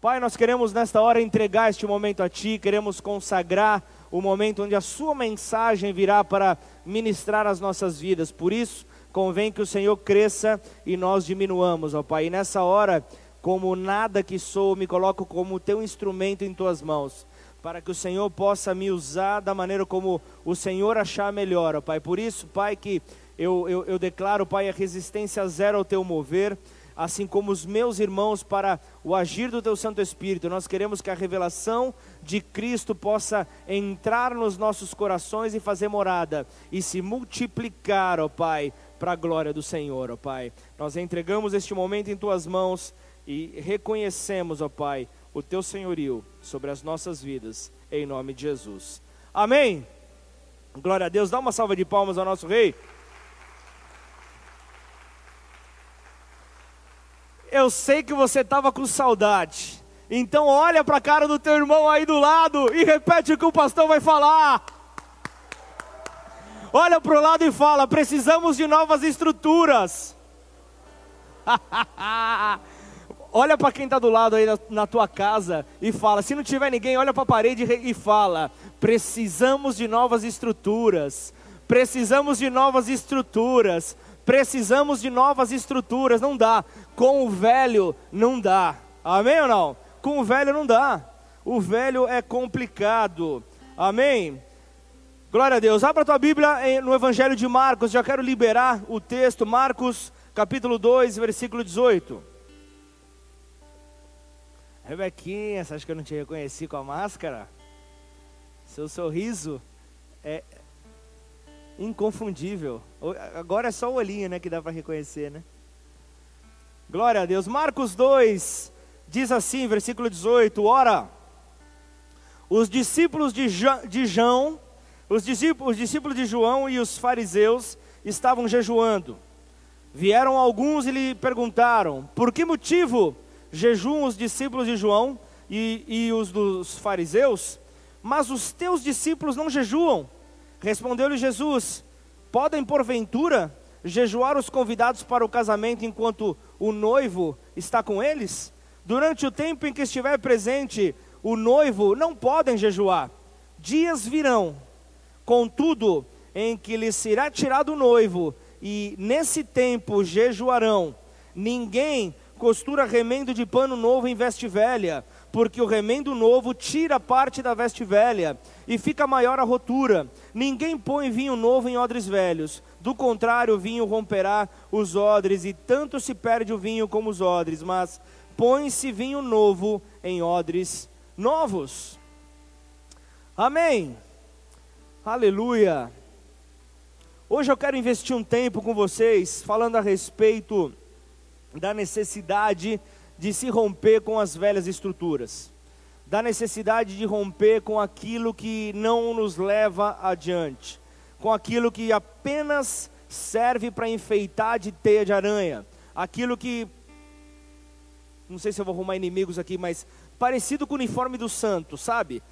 Pai, 0.00 0.18
nós 0.18 0.34
queremos 0.34 0.72
nesta 0.72 0.98
hora 1.02 1.20
entregar 1.20 1.68
este 1.68 1.86
momento 1.86 2.22
a 2.22 2.28
Ti, 2.28 2.58
queremos 2.58 3.02
consagrar 3.02 3.82
o 4.10 4.22
momento 4.22 4.62
onde 4.62 4.74
a 4.74 4.80
Sua 4.80 5.14
mensagem 5.14 5.92
virá 5.92 6.24
para 6.24 6.56
ministrar 6.86 7.46
as 7.46 7.60
nossas 7.60 8.00
vidas. 8.00 8.32
Por 8.32 8.50
isso, 8.50 8.86
convém 9.12 9.52
que 9.52 9.60
o 9.60 9.66
Senhor 9.66 9.94
cresça 9.98 10.58
e 10.86 10.96
nós 10.96 11.26
diminuamos, 11.26 11.92
ó 11.92 12.02
Pai. 12.02 12.24
E 12.24 12.30
nessa 12.30 12.62
hora, 12.62 13.04
como 13.42 13.76
nada 13.76 14.22
que 14.22 14.38
sou, 14.38 14.74
me 14.74 14.86
coloco 14.86 15.26
como 15.26 15.60
Teu 15.60 15.82
instrumento 15.82 16.46
em 16.46 16.54
Tuas 16.54 16.80
mãos 16.80 17.26
para 17.62 17.82
que 17.82 17.90
o 17.90 17.94
Senhor 17.94 18.30
possa 18.30 18.74
me 18.74 18.90
usar 18.90 19.40
da 19.40 19.54
maneira 19.54 19.84
como 19.84 20.18
o 20.46 20.54
Senhor 20.54 20.96
achar 20.96 21.30
melhor, 21.30 21.76
ó 21.76 21.82
Pai. 21.82 22.00
Por 22.00 22.18
isso, 22.18 22.46
Pai, 22.46 22.74
que 22.74 23.02
eu, 23.36 23.68
eu, 23.68 23.84
eu 23.84 23.98
declaro, 23.98 24.46
Pai, 24.46 24.68
a 24.70 24.72
resistência 24.72 25.46
zero 25.46 25.76
ao 25.76 25.84
Teu 25.84 26.02
mover, 26.02 26.56
assim 27.00 27.26
como 27.26 27.50
os 27.50 27.64
meus 27.64 27.98
irmãos, 27.98 28.42
para 28.42 28.78
o 29.02 29.14
agir 29.14 29.50
do 29.50 29.62
Teu 29.62 29.74
Santo 29.74 30.02
Espírito. 30.02 30.50
Nós 30.50 30.66
queremos 30.66 31.00
que 31.00 31.08
a 31.08 31.14
revelação 31.14 31.94
de 32.22 32.42
Cristo 32.42 32.94
possa 32.94 33.46
entrar 33.66 34.34
nos 34.34 34.58
nossos 34.58 34.92
corações 34.92 35.54
e 35.54 35.60
fazer 35.60 35.88
morada, 35.88 36.46
e 36.70 36.82
se 36.82 37.00
multiplicar, 37.00 38.20
ó 38.20 38.28
Pai, 38.28 38.70
para 38.98 39.12
a 39.12 39.16
glória 39.16 39.50
do 39.50 39.62
Senhor, 39.62 40.10
ó 40.10 40.16
Pai. 40.16 40.52
Nós 40.78 40.94
entregamos 40.94 41.54
este 41.54 41.72
momento 41.72 42.10
em 42.10 42.16
Tuas 42.18 42.46
mãos 42.46 42.94
e 43.26 43.58
reconhecemos, 43.62 44.60
ó 44.60 44.68
Pai, 44.68 45.08
o 45.32 45.42
teu 45.42 45.62
senhorio 45.62 46.22
sobre 46.42 46.70
as 46.70 46.82
nossas 46.82 47.22
vidas, 47.22 47.72
em 47.90 48.04
nome 48.04 48.34
de 48.34 48.42
Jesus. 48.42 49.00
Amém. 49.32 49.86
Glória 50.74 51.06
a 51.06 51.08
Deus. 51.08 51.30
Dá 51.30 51.38
uma 51.38 51.50
salva 51.50 51.74
de 51.74 51.84
palmas 51.84 52.18
ao 52.18 52.26
nosso 52.26 52.46
rei. 52.46 52.74
Eu 57.50 57.68
sei 57.68 58.02
que 58.02 58.14
você 58.14 58.40
estava 58.40 58.70
com 58.70 58.86
saudade. 58.86 59.82
Então 60.08 60.46
olha 60.46 60.82
para 60.84 60.96
a 60.96 61.00
cara 61.00 61.28
do 61.28 61.38
teu 61.38 61.54
irmão 61.54 61.88
aí 61.88 62.06
do 62.06 62.18
lado 62.18 62.74
e 62.74 62.84
repete 62.84 63.32
o 63.32 63.38
que 63.38 63.44
o 63.44 63.52
pastor 63.52 63.86
vai 63.86 64.00
falar. 64.00 64.64
Olha 66.72 67.00
para 67.00 67.18
o 67.18 67.20
lado 67.20 67.44
e 67.44 67.52
fala: 67.52 67.86
precisamos 67.86 68.56
de 68.56 68.66
novas 68.66 69.02
estruturas. 69.02 70.16
olha 73.32 73.56
para 73.58 73.72
quem 73.72 73.84
está 73.84 73.98
do 73.98 74.10
lado 74.10 74.36
aí 74.36 74.46
na, 74.46 74.58
na, 74.68 74.86
tua 74.86 75.08
casa 75.08 75.66
e 75.82 75.90
fala. 75.92 76.22
Se 76.22 76.34
não 76.34 76.44
tiver 76.44 76.70
ninguém, 76.70 76.96
olha 76.96 77.12
para 77.12 77.24
a 77.24 77.26
parede 77.26 77.64
e 77.64 77.94
fala: 77.94 78.50
precisamos 78.78 79.76
de 79.76 79.88
novas 79.88 80.22
estruturas. 80.22 81.34
Precisamos 81.66 82.38
de 82.38 82.50
novas 82.50 82.88
estruturas. 82.88 83.96
Precisamos 84.30 85.00
de 85.00 85.10
novas 85.10 85.50
estruturas. 85.50 86.20
Não 86.20 86.36
dá. 86.36 86.64
Com 86.94 87.26
o 87.26 87.28
velho 87.28 87.96
não 88.12 88.40
dá. 88.40 88.76
Amém 89.02 89.40
ou 89.40 89.48
não? 89.48 89.76
Com 90.00 90.20
o 90.20 90.24
velho 90.24 90.52
não 90.52 90.64
dá. 90.64 91.04
O 91.44 91.60
velho 91.60 92.06
é 92.06 92.22
complicado. 92.22 93.42
Amém? 93.76 94.40
Glória 95.32 95.56
a 95.56 95.60
Deus. 95.60 95.82
Abra 95.82 96.04
tua 96.04 96.16
Bíblia 96.16 96.80
no 96.80 96.94
Evangelho 96.94 97.34
de 97.34 97.48
Marcos. 97.48 97.90
Já 97.90 98.04
quero 98.04 98.22
liberar 98.22 98.80
o 98.86 99.00
texto. 99.00 99.44
Marcos, 99.44 100.12
capítulo 100.32 100.78
2, 100.78 101.16
versículo 101.16 101.64
18. 101.64 102.22
Rebequinha, 104.84 105.64
você 105.64 105.74
acha 105.74 105.84
que 105.84 105.90
eu 105.90 105.96
não 105.96 106.04
te 106.04 106.14
reconheci 106.14 106.68
com 106.68 106.76
a 106.76 106.84
máscara? 106.84 107.48
Seu 108.64 108.88
sorriso 108.88 109.60
é 110.22 110.44
inconfundível. 111.80 112.82
Agora 113.34 113.68
é 113.68 113.72
só 113.72 113.90
o 113.90 113.94
olhinho, 113.94 114.28
né, 114.28 114.38
que 114.38 114.50
dá 114.50 114.60
para 114.62 114.70
reconhecer, 114.70 115.30
né? 115.30 115.42
Glória 116.88 117.22
a 117.22 117.26
Deus. 117.26 117.48
Marcos 117.48 117.94
2 117.94 118.72
diz 119.08 119.32
assim, 119.32 119.66
versículo 119.66 120.10
18: 120.10 120.62
Ora, 120.62 121.08
os 122.48 122.68
discípulos 122.68 123.32
de, 123.32 123.46
de 123.88 124.06
João, 124.06 124.60
os 125.08 125.24
discípulos, 125.24 125.72
os 125.72 125.76
discípulos 125.78 126.16
de 126.16 126.26
João 126.26 126.68
e 126.68 126.78
os 126.78 126.98
fariseus 126.98 127.78
estavam 128.04 128.46
jejuando. 128.46 129.16
Vieram 129.94 130.36
alguns 130.36 130.86
e 130.86 130.90
lhe 130.90 131.14
perguntaram: 131.14 132.08
Por 132.14 132.30
que 132.32 132.44
motivo 132.44 133.16
jejuam 133.50 134.04
os 134.04 134.16
discípulos 134.16 134.66
de 134.66 134.76
João 134.76 135.18
e, 135.48 135.84
e 135.88 136.12
os 136.12 136.30
dos 136.30 136.78
fariseus, 136.78 137.58
mas 138.02 138.30
os 138.30 138.52
teus 138.52 138.82
discípulos 138.82 139.36
não 139.36 139.50
jejuam. 139.50 140.08
Respondeu-lhe 140.60 141.16
Jesus: 141.16 141.84
Podem 142.30 142.64
porventura 142.64 143.54
jejuar 143.82 144.36
os 144.36 144.50
convidados 144.50 145.02
para 145.02 145.24
o 145.24 145.28
casamento 145.28 145.84
enquanto 145.84 146.36
o 146.58 146.70
noivo 146.70 147.36
está 147.56 147.82
com 147.82 148.02
eles? 148.02 148.52
Durante 148.84 149.26
o 149.26 149.30
tempo 149.30 149.66
em 149.66 149.72
que 149.72 149.82
estiver 149.82 150.18
presente 150.18 150.94
o 151.22 151.36
noivo, 151.36 151.94
não 151.94 152.14
podem 152.14 152.56
jejuar. 152.56 153.10
Dias 153.58 154.06
virão, 154.06 154.56
contudo, 155.24 156.04
em 156.34 156.56
que 156.56 156.76
lhes 156.76 156.96
será 156.96 157.30
tirado 157.30 157.72
o 157.72 157.76
noivo, 157.76 158.34
e 158.62 158.94
nesse 158.98 159.44
tempo 159.44 160.04
jejuarão. 160.04 160.94
Ninguém 161.34 162.14
costura 162.38 162.84
remendo 162.84 163.34
de 163.34 163.44
pano 163.44 163.76
novo 163.76 164.08
em 164.08 164.14
veste 164.14 164.48
velha, 164.48 165.04
porque 165.32 165.60
o 165.60 165.66
remendo 165.66 166.14
novo 166.14 166.52
tira 166.52 166.98
parte 166.98 167.42
da 167.42 167.54
veste 167.54 167.84
velha 167.84 168.38
e 168.66 168.78
fica 168.78 169.06
maior 169.06 169.38
a 169.38 169.44
rotura. 169.44 170.08
Ninguém 170.34 170.76
põe 170.76 171.10
vinho 171.10 171.36
novo 171.36 171.68
em 171.68 171.76
odres 171.76 172.06
velhos, 172.06 172.62
do 172.80 172.94
contrário, 172.94 173.54
o 173.54 173.58
vinho 173.58 173.84
romperá 173.84 174.48
os 174.72 174.96
odres 174.96 175.44
e 175.44 175.52
tanto 175.52 176.00
se 176.00 176.14
perde 176.14 176.50
o 176.52 176.58
vinho 176.58 176.88
como 176.88 177.10
os 177.10 177.20
odres, 177.20 177.62
mas 177.62 178.00
põe-se 178.36 178.90
vinho 178.90 179.20
novo 179.20 179.82
em 180.02 180.22
odres 180.22 180.88
novos. 181.14 182.00
Amém. 183.36 183.96
Aleluia. 185.04 185.92
Hoje 187.28 187.52
eu 187.52 187.56
quero 187.56 187.76
investir 187.76 188.16
um 188.16 188.24
tempo 188.24 188.62
com 188.62 188.74
vocês 188.74 189.42
falando 189.42 189.76
a 189.76 189.80
respeito 189.80 190.72
da 191.54 191.74
necessidade 191.74 192.80
de 192.99 192.99
se 193.32 193.50
romper 193.50 194.00
com 194.00 194.18
as 194.18 194.34
velhas 194.34 194.66
estruturas, 194.66 195.52
da 196.06 196.22
necessidade 196.22 196.96
de 196.96 197.04
romper 197.04 197.60
com 197.60 197.78
aquilo 197.78 198.32
que 198.32 198.72
não 198.74 199.14
nos 199.14 199.36
leva 199.36 199.98
adiante, 200.02 200.80
com 201.20 201.32
aquilo 201.32 201.70
que 201.70 201.92
apenas 201.92 202.90
serve 203.08 203.70
para 203.70 203.88
enfeitar 203.88 204.58
de 204.58 204.72
teia 204.72 205.04
de 205.04 205.12
aranha, 205.12 205.66
aquilo 205.94 206.36
que 206.36 206.66
não 208.28 208.38
sei 208.38 208.52
se 208.52 208.60
eu 208.60 208.64
vou 208.64 208.74
arrumar 208.74 208.94
inimigos 208.94 209.38
aqui, 209.38 209.58
mas 209.58 209.84
parecido 210.18 210.66
com 210.66 210.74
o 210.74 210.76
uniforme 210.76 211.18
do 211.18 211.28
santo, 211.28 211.76
sabe? 211.76 212.22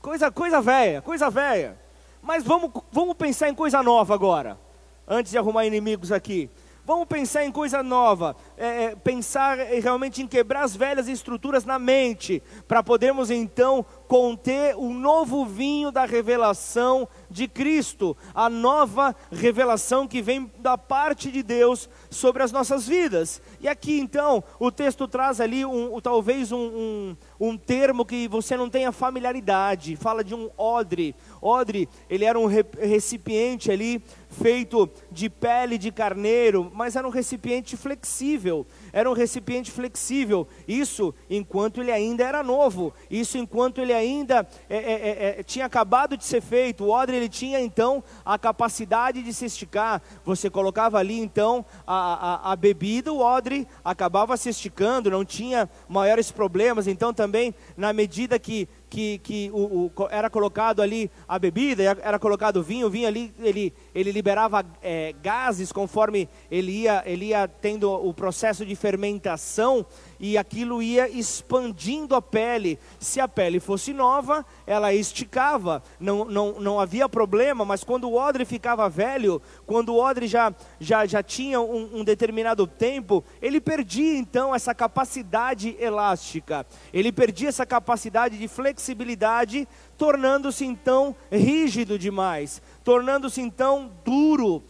Coisa 0.00 0.32
coisa 0.32 0.60
velha, 0.60 1.00
coisa 1.00 1.30
velha. 1.30 1.78
Mas 2.20 2.42
vamos 2.42 2.70
vamos 2.90 3.16
pensar 3.16 3.48
em 3.48 3.54
coisa 3.54 3.82
nova 3.82 4.14
agora, 4.14 4.58
antes 5.06 5.30
de 5.30 5.38
arrumar 5.38 5.64
inimigos 5.64 6.10
aqui. 6.10 6.50
Vamos 6.84 7.06
pensar 7.06 7.44
em 7.44 7.52
coisa 7.52 7.80
nova, 7.80 8.34
é, 8.56 8.84
é, 8.84 8.96
pensar 8.96 9.56
realmente 9.56 10.20
em 10.20 10.26
quebrar 10.26 10.64
as 10.64 10.74
velhas 10.74 11.06
estruturas 11.06 11.64
na 11.64 11.78
mente, 11.78 12.42
para 12.66 12.82
podermos 12.82 13.30
então 13.30 13.86
conter 14.08 14.74
o 14.76 14.92
novo 14.92 15.46
vinho 15.46 15.92
da 15.92 16.04
revelação 16.04 17.08
de 17.30 17.46
Cristo, 17.46 18.16
a 18.34 18.50
nova 18.50 19.14
revelação 19.30 20.08
que 20.08 20.20
vem 20.20 20.50
da 20.58 20.76
parte 20.76 21.30
de 21.30 21.40
Deus 21.40 21.88
sobre 22.10 22.42
as 22.42 22.50
nossas 22.50 22.88
vidas. 22.88 23.40
E 23.62 23.68
aqui 23.68 24.00
então 24.00 24.42
o 24.58 24.72
texto 24.72 25.06
traz 25.06 25.40
ali 25.40 25.64
um, 25.64 26.00
talvez 26.00 26.50
um, 26.50 26.58
um, 26.58 27.16
um 27.38 27.56
termo 27.56 28.04
que 28.04 28.26
você 28.26 28.56
não 28.56 28.68
tenha 28.68 28.90
familiaridade, 28.90 29.94
fala 29.94 30.24
de 30.24 30.34
um 30.34 30.50
odre. 30.58 31.14
Odre, 31.40 31.88
ele 32.10 32.24
era 32.24 32.36
um 32.36 32.46
recipiente 32.46 33.70
ali 33.70 34.02
feito 34.28 34.90
de 35.12 35.30
pele 35.30 35.78
de 35.78 35.92
carneiro, 35.92 36.72
mas 36.74 36.96
era 36.96 37.06
um 37.06 37.10
recipiente 37.10 37.76
flexível. 37.76 38.66
Era 38.92 39.10
um 39.10 39.14
recipiente 39.14 39.70
flexível. 39.70 40.46
Isso 40.68 41.14
enquanto 41.30 41.80
ele 41.80 41.90
ainda 41.90 42.24
era 42.24 42.42
novo. 42.42 42.92
Isso 43.10 43.38
enquanto 43.38 43.80
ele 43.80 43.92
ainda 43.92 44.46
é, 44.68 44.76
é, 44.76 44.92
é, 44.92 45.40
é, 45.40 45.42
tinha 45.42 45.64
acabado 45.64 46.16
de 46.16 46.24
ser 46.24 46.42
feito. 46.42 46.84
O 46.84 46.90
odre 46.90 47.16
ele 47.16 47.28
tinha 47.28 47.60
então 47.60 48.04
a 48.24 48.38
capacidade 48.38 49.22
de 49.22 49.32
se 49.32 49.46
esticar. 49.46 50.02
Você 50.24 50.50
colocava 50.50 50.98
ali 50.98 51.18
então 51.18 51.64
a, 51.86 52.50
a, 52.50 52.52
a 52.52 52.56
bebida, 52.56 53.12
o 53.12 53.20
odre 53.20 53.66
acabava 53.84 54.36
se 54.36 54.50
esticando, 54.50 55.10
não 55.10 55.24
tinha 55.24 55.68
maiores 55.88 56.30
problemas. 56.30 56.86
Então 56.86 57.14
também 57.14 57.54
na 57.76 57.92
medida 57.92 58.38
que 58.38 58.68
que, 58.92 59.18
que 59.20 59.50
o, 59.54 59.90
o, 59.96 60.08
era 60.10 60.28
colocado 60.28 60.82
ali 60.82 61.10
a 61.26 61.38
bebida, 61.38 61.82
era 61.82 62.18
colocado 62.18 62.58
o 62.58 62.62
vinho, 62.62 62.88
o 62.88 62.90
vinho 62.90 63.08
ali, 63.08 63.32
ele, 63.40 63.72
ele 63.94 64.12
liberava 64.12 64.64
é, 64.82 65.14
gases 65.22 65.72
conforme 65.72 66.28
ele 66.50 66.72
ia, 66.72 67.02
ele 67.06 67.26
ia 67.26 67.46
tendo 67.46 67.90
o 67.90 68.12
processo 68.14 68.64
de 68.64 68.74
fermentação 68.74 69.84
e 70.18 70.38
aquilo 70.38 70.82
ia 70.82 71.08
expandindo 71.08 72.14
a 72.14 72.22
pele. 72.22 72.78
Se 72.98 73.20
a 73.20 73.26
pele 73.26 73.58
fosse 73.58 73.92
nova, 73.92 74.46
ela 74.66 74.94
esticava, 74.94 75.82
não, 75.98 76.24
não, 76.24 76.60
não 76.60 76.80
havia 76.80 77.08
problema, 77.08 77.64
mas 77.64 77.82
quando 77.82 78.08
o 78.08 78.14
odre 78.14 78.44
ficava 78.44 78.88
velho, 78.88 79.42
quando 79.66 79.90
o 79.90 79.98
odre 79.98 80.26
já, 80.26 80.54
já, 80.78 81.04
já 81.06 81.22
tinha 81.22 81.60
um, 81.60 81.98
um 82.00 82.04
determinado 82.04 82.66
tempo, 82.66 83.24
ele 83.40 83.60
perdia 83.60 84.16
então 84.16 84.54
essa 84.54 84.74
capacidade 84.74 85.76
elástica, 85.78 86.66
ele 86.92 87.10
perdia 87.10 87.48
essa 87.48 87.66
capacidade 87.66 88.38
de 88.38 88.48
flexibilidade, 88.48 89.68
tornando-se 89.98 90.64
então 90.64 91.14
rígido 91.30 91.98
demais, 91.98 92.62
tornando-se 92.84 93.40
então 93.40 93.90
duro. 94.04 94.62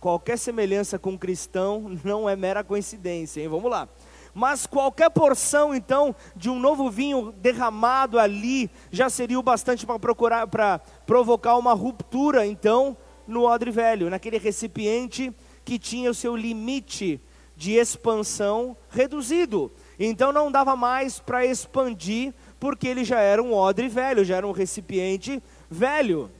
Qualquer 0.00 0.36
semelhança 0.38 0.98
com 0.98 1.10
um 1.10 1.18
cristão 1.18 1.98
não 2.04 2.28
é 2.28 2.36
mera 2.36 2.62
coincidência, 2.62 3.40
hein? 3.40 3.48
Vamos 3.48 3.70
lá. 3.70 3.88
Mas 4.34 4.66
qualquer 4.66 5.10
porção, 5.10 5.72
então, 5.72 6.14
de 6.34 6.50
um 6.50 6.58
novo 6.58 6.90
vinho 6.90 7.32
derramado 7.32 8.18
ali, 8.18 8.68
já 8.90 9.08
seria 9.08 9.38
o 9.38 9.42
bastante 9.42 9.86
para 9.86 9.98
procurar, 9.98 10.46
para 10.48 10.80
provocar 11.06 11.56
uma 11.56 11.72
ruptura, 11.72 12.44
então, 12.44 12.96
no 13.28 13.44
odre 13.44 13.70
velho, 13.70 14.10
naquele 14.10 14.38
recipiente 14.38 15.32
que 15.64 15.78
tinha 15.78 16.10
o 16.10 16.14
seu 16.14 16.36
limite 16.36 17.20
de 17.56 17.72
expansão 17.72 18.76
reduzido. 18.90 19.70
Então 19.98 20.32
não 20.32 20.50
dava 20.50 20.74
mais 20.74 21.20
para 21.20 21.46
expandir, 21.46 22.34
porque 22.58 22.88
ele 22.88 23.04
já 23.04 23.20
era 23.20 23.42
um 23.42 23.54
odre 23.54 23.88
velho, 23.88 24.24
já 24.24 24.36
era 24.36 24.46
um 24.46 24.52
recipiente 24.52 25.42
velho. 25.70 26.30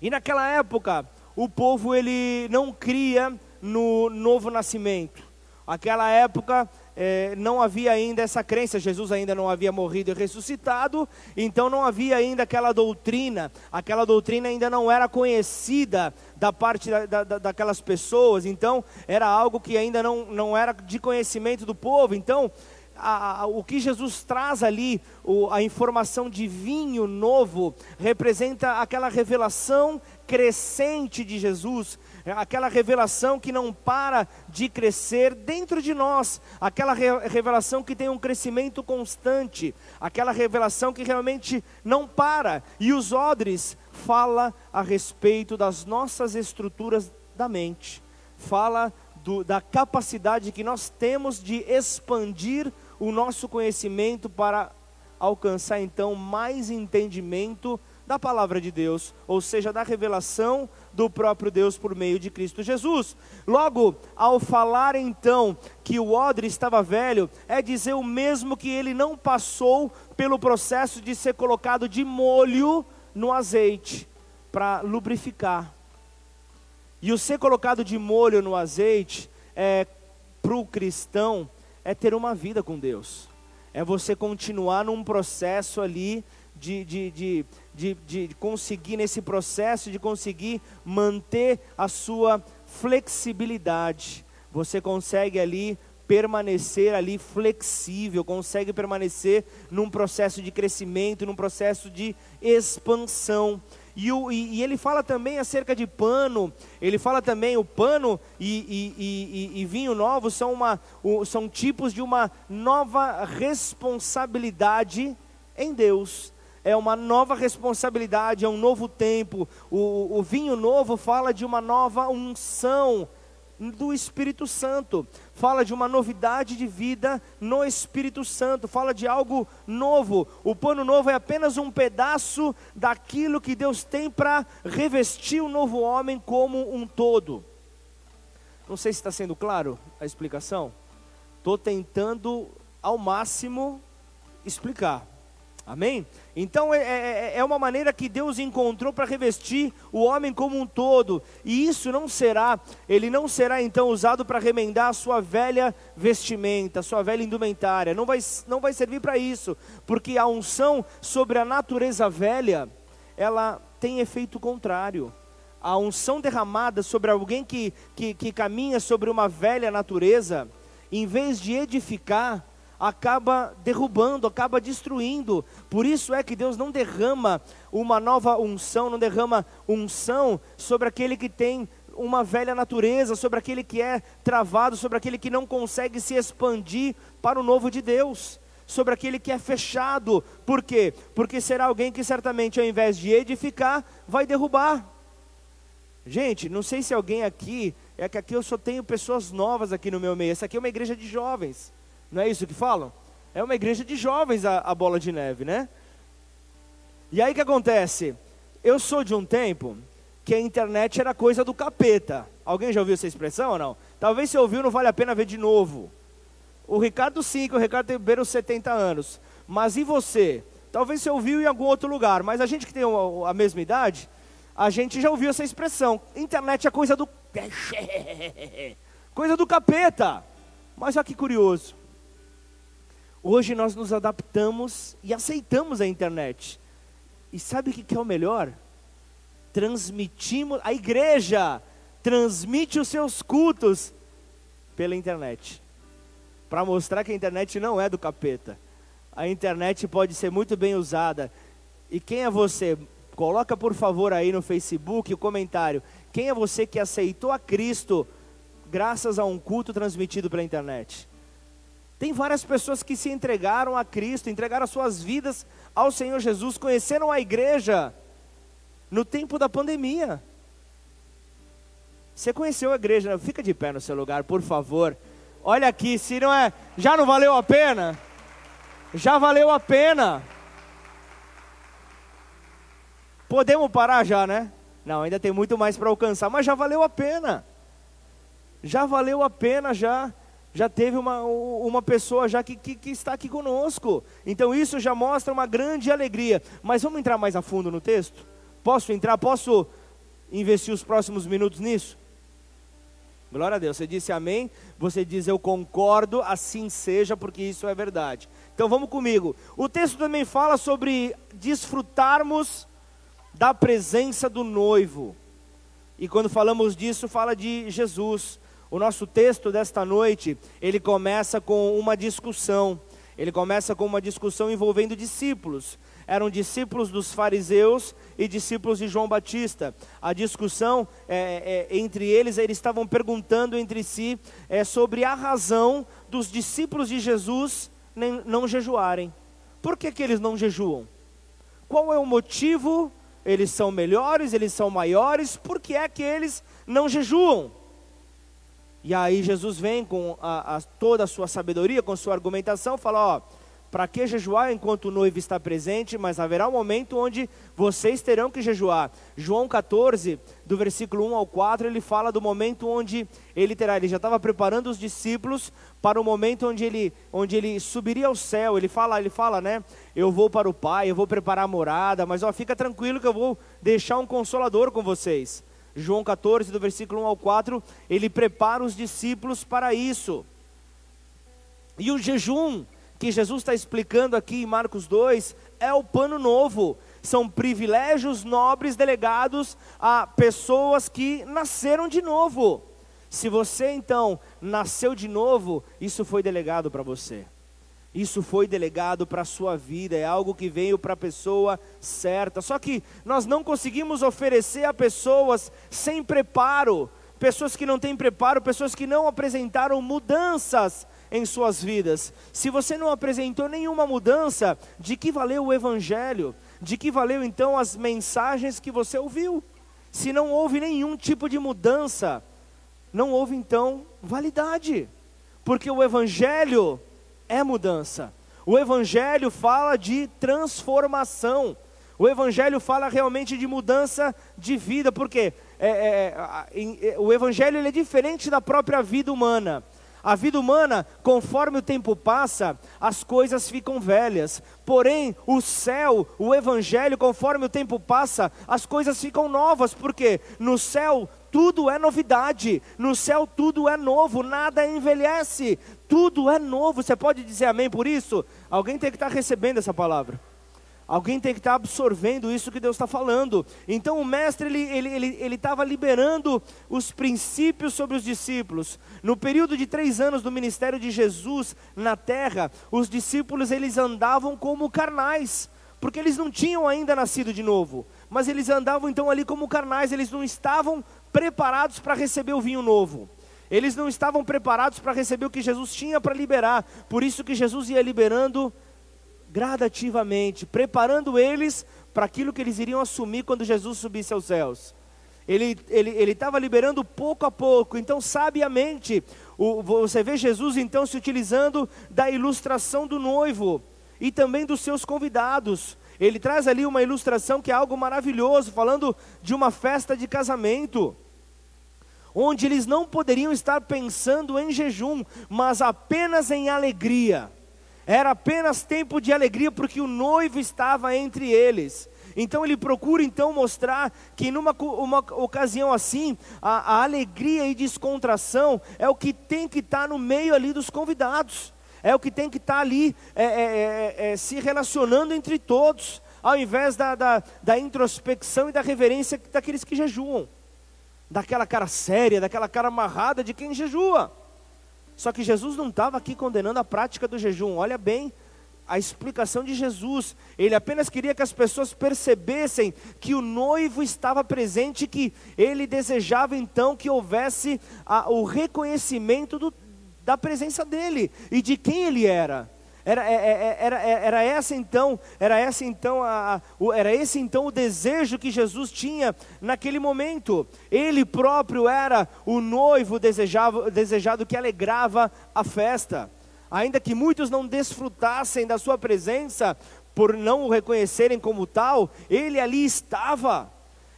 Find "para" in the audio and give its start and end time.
33.72-34.28, 42.06-42.62, 54.28-54.72, 74.50-74.80, 80.40-80.56, 134.10-134.46, 148.92-149.04, 154.24-154.38, 159.00-159.18, 187.20-187.40, 246.48-246.64, 285.76-285.88, 353.70-353.86, 365.82-366.00, 370.30-370.48, 379.44-379.72, 396.70-396.82, 399.06-399.22, 400.78-400.92, 481.78-481.92, 484.78-484.92, 486.00-486.14, 491.92-492.06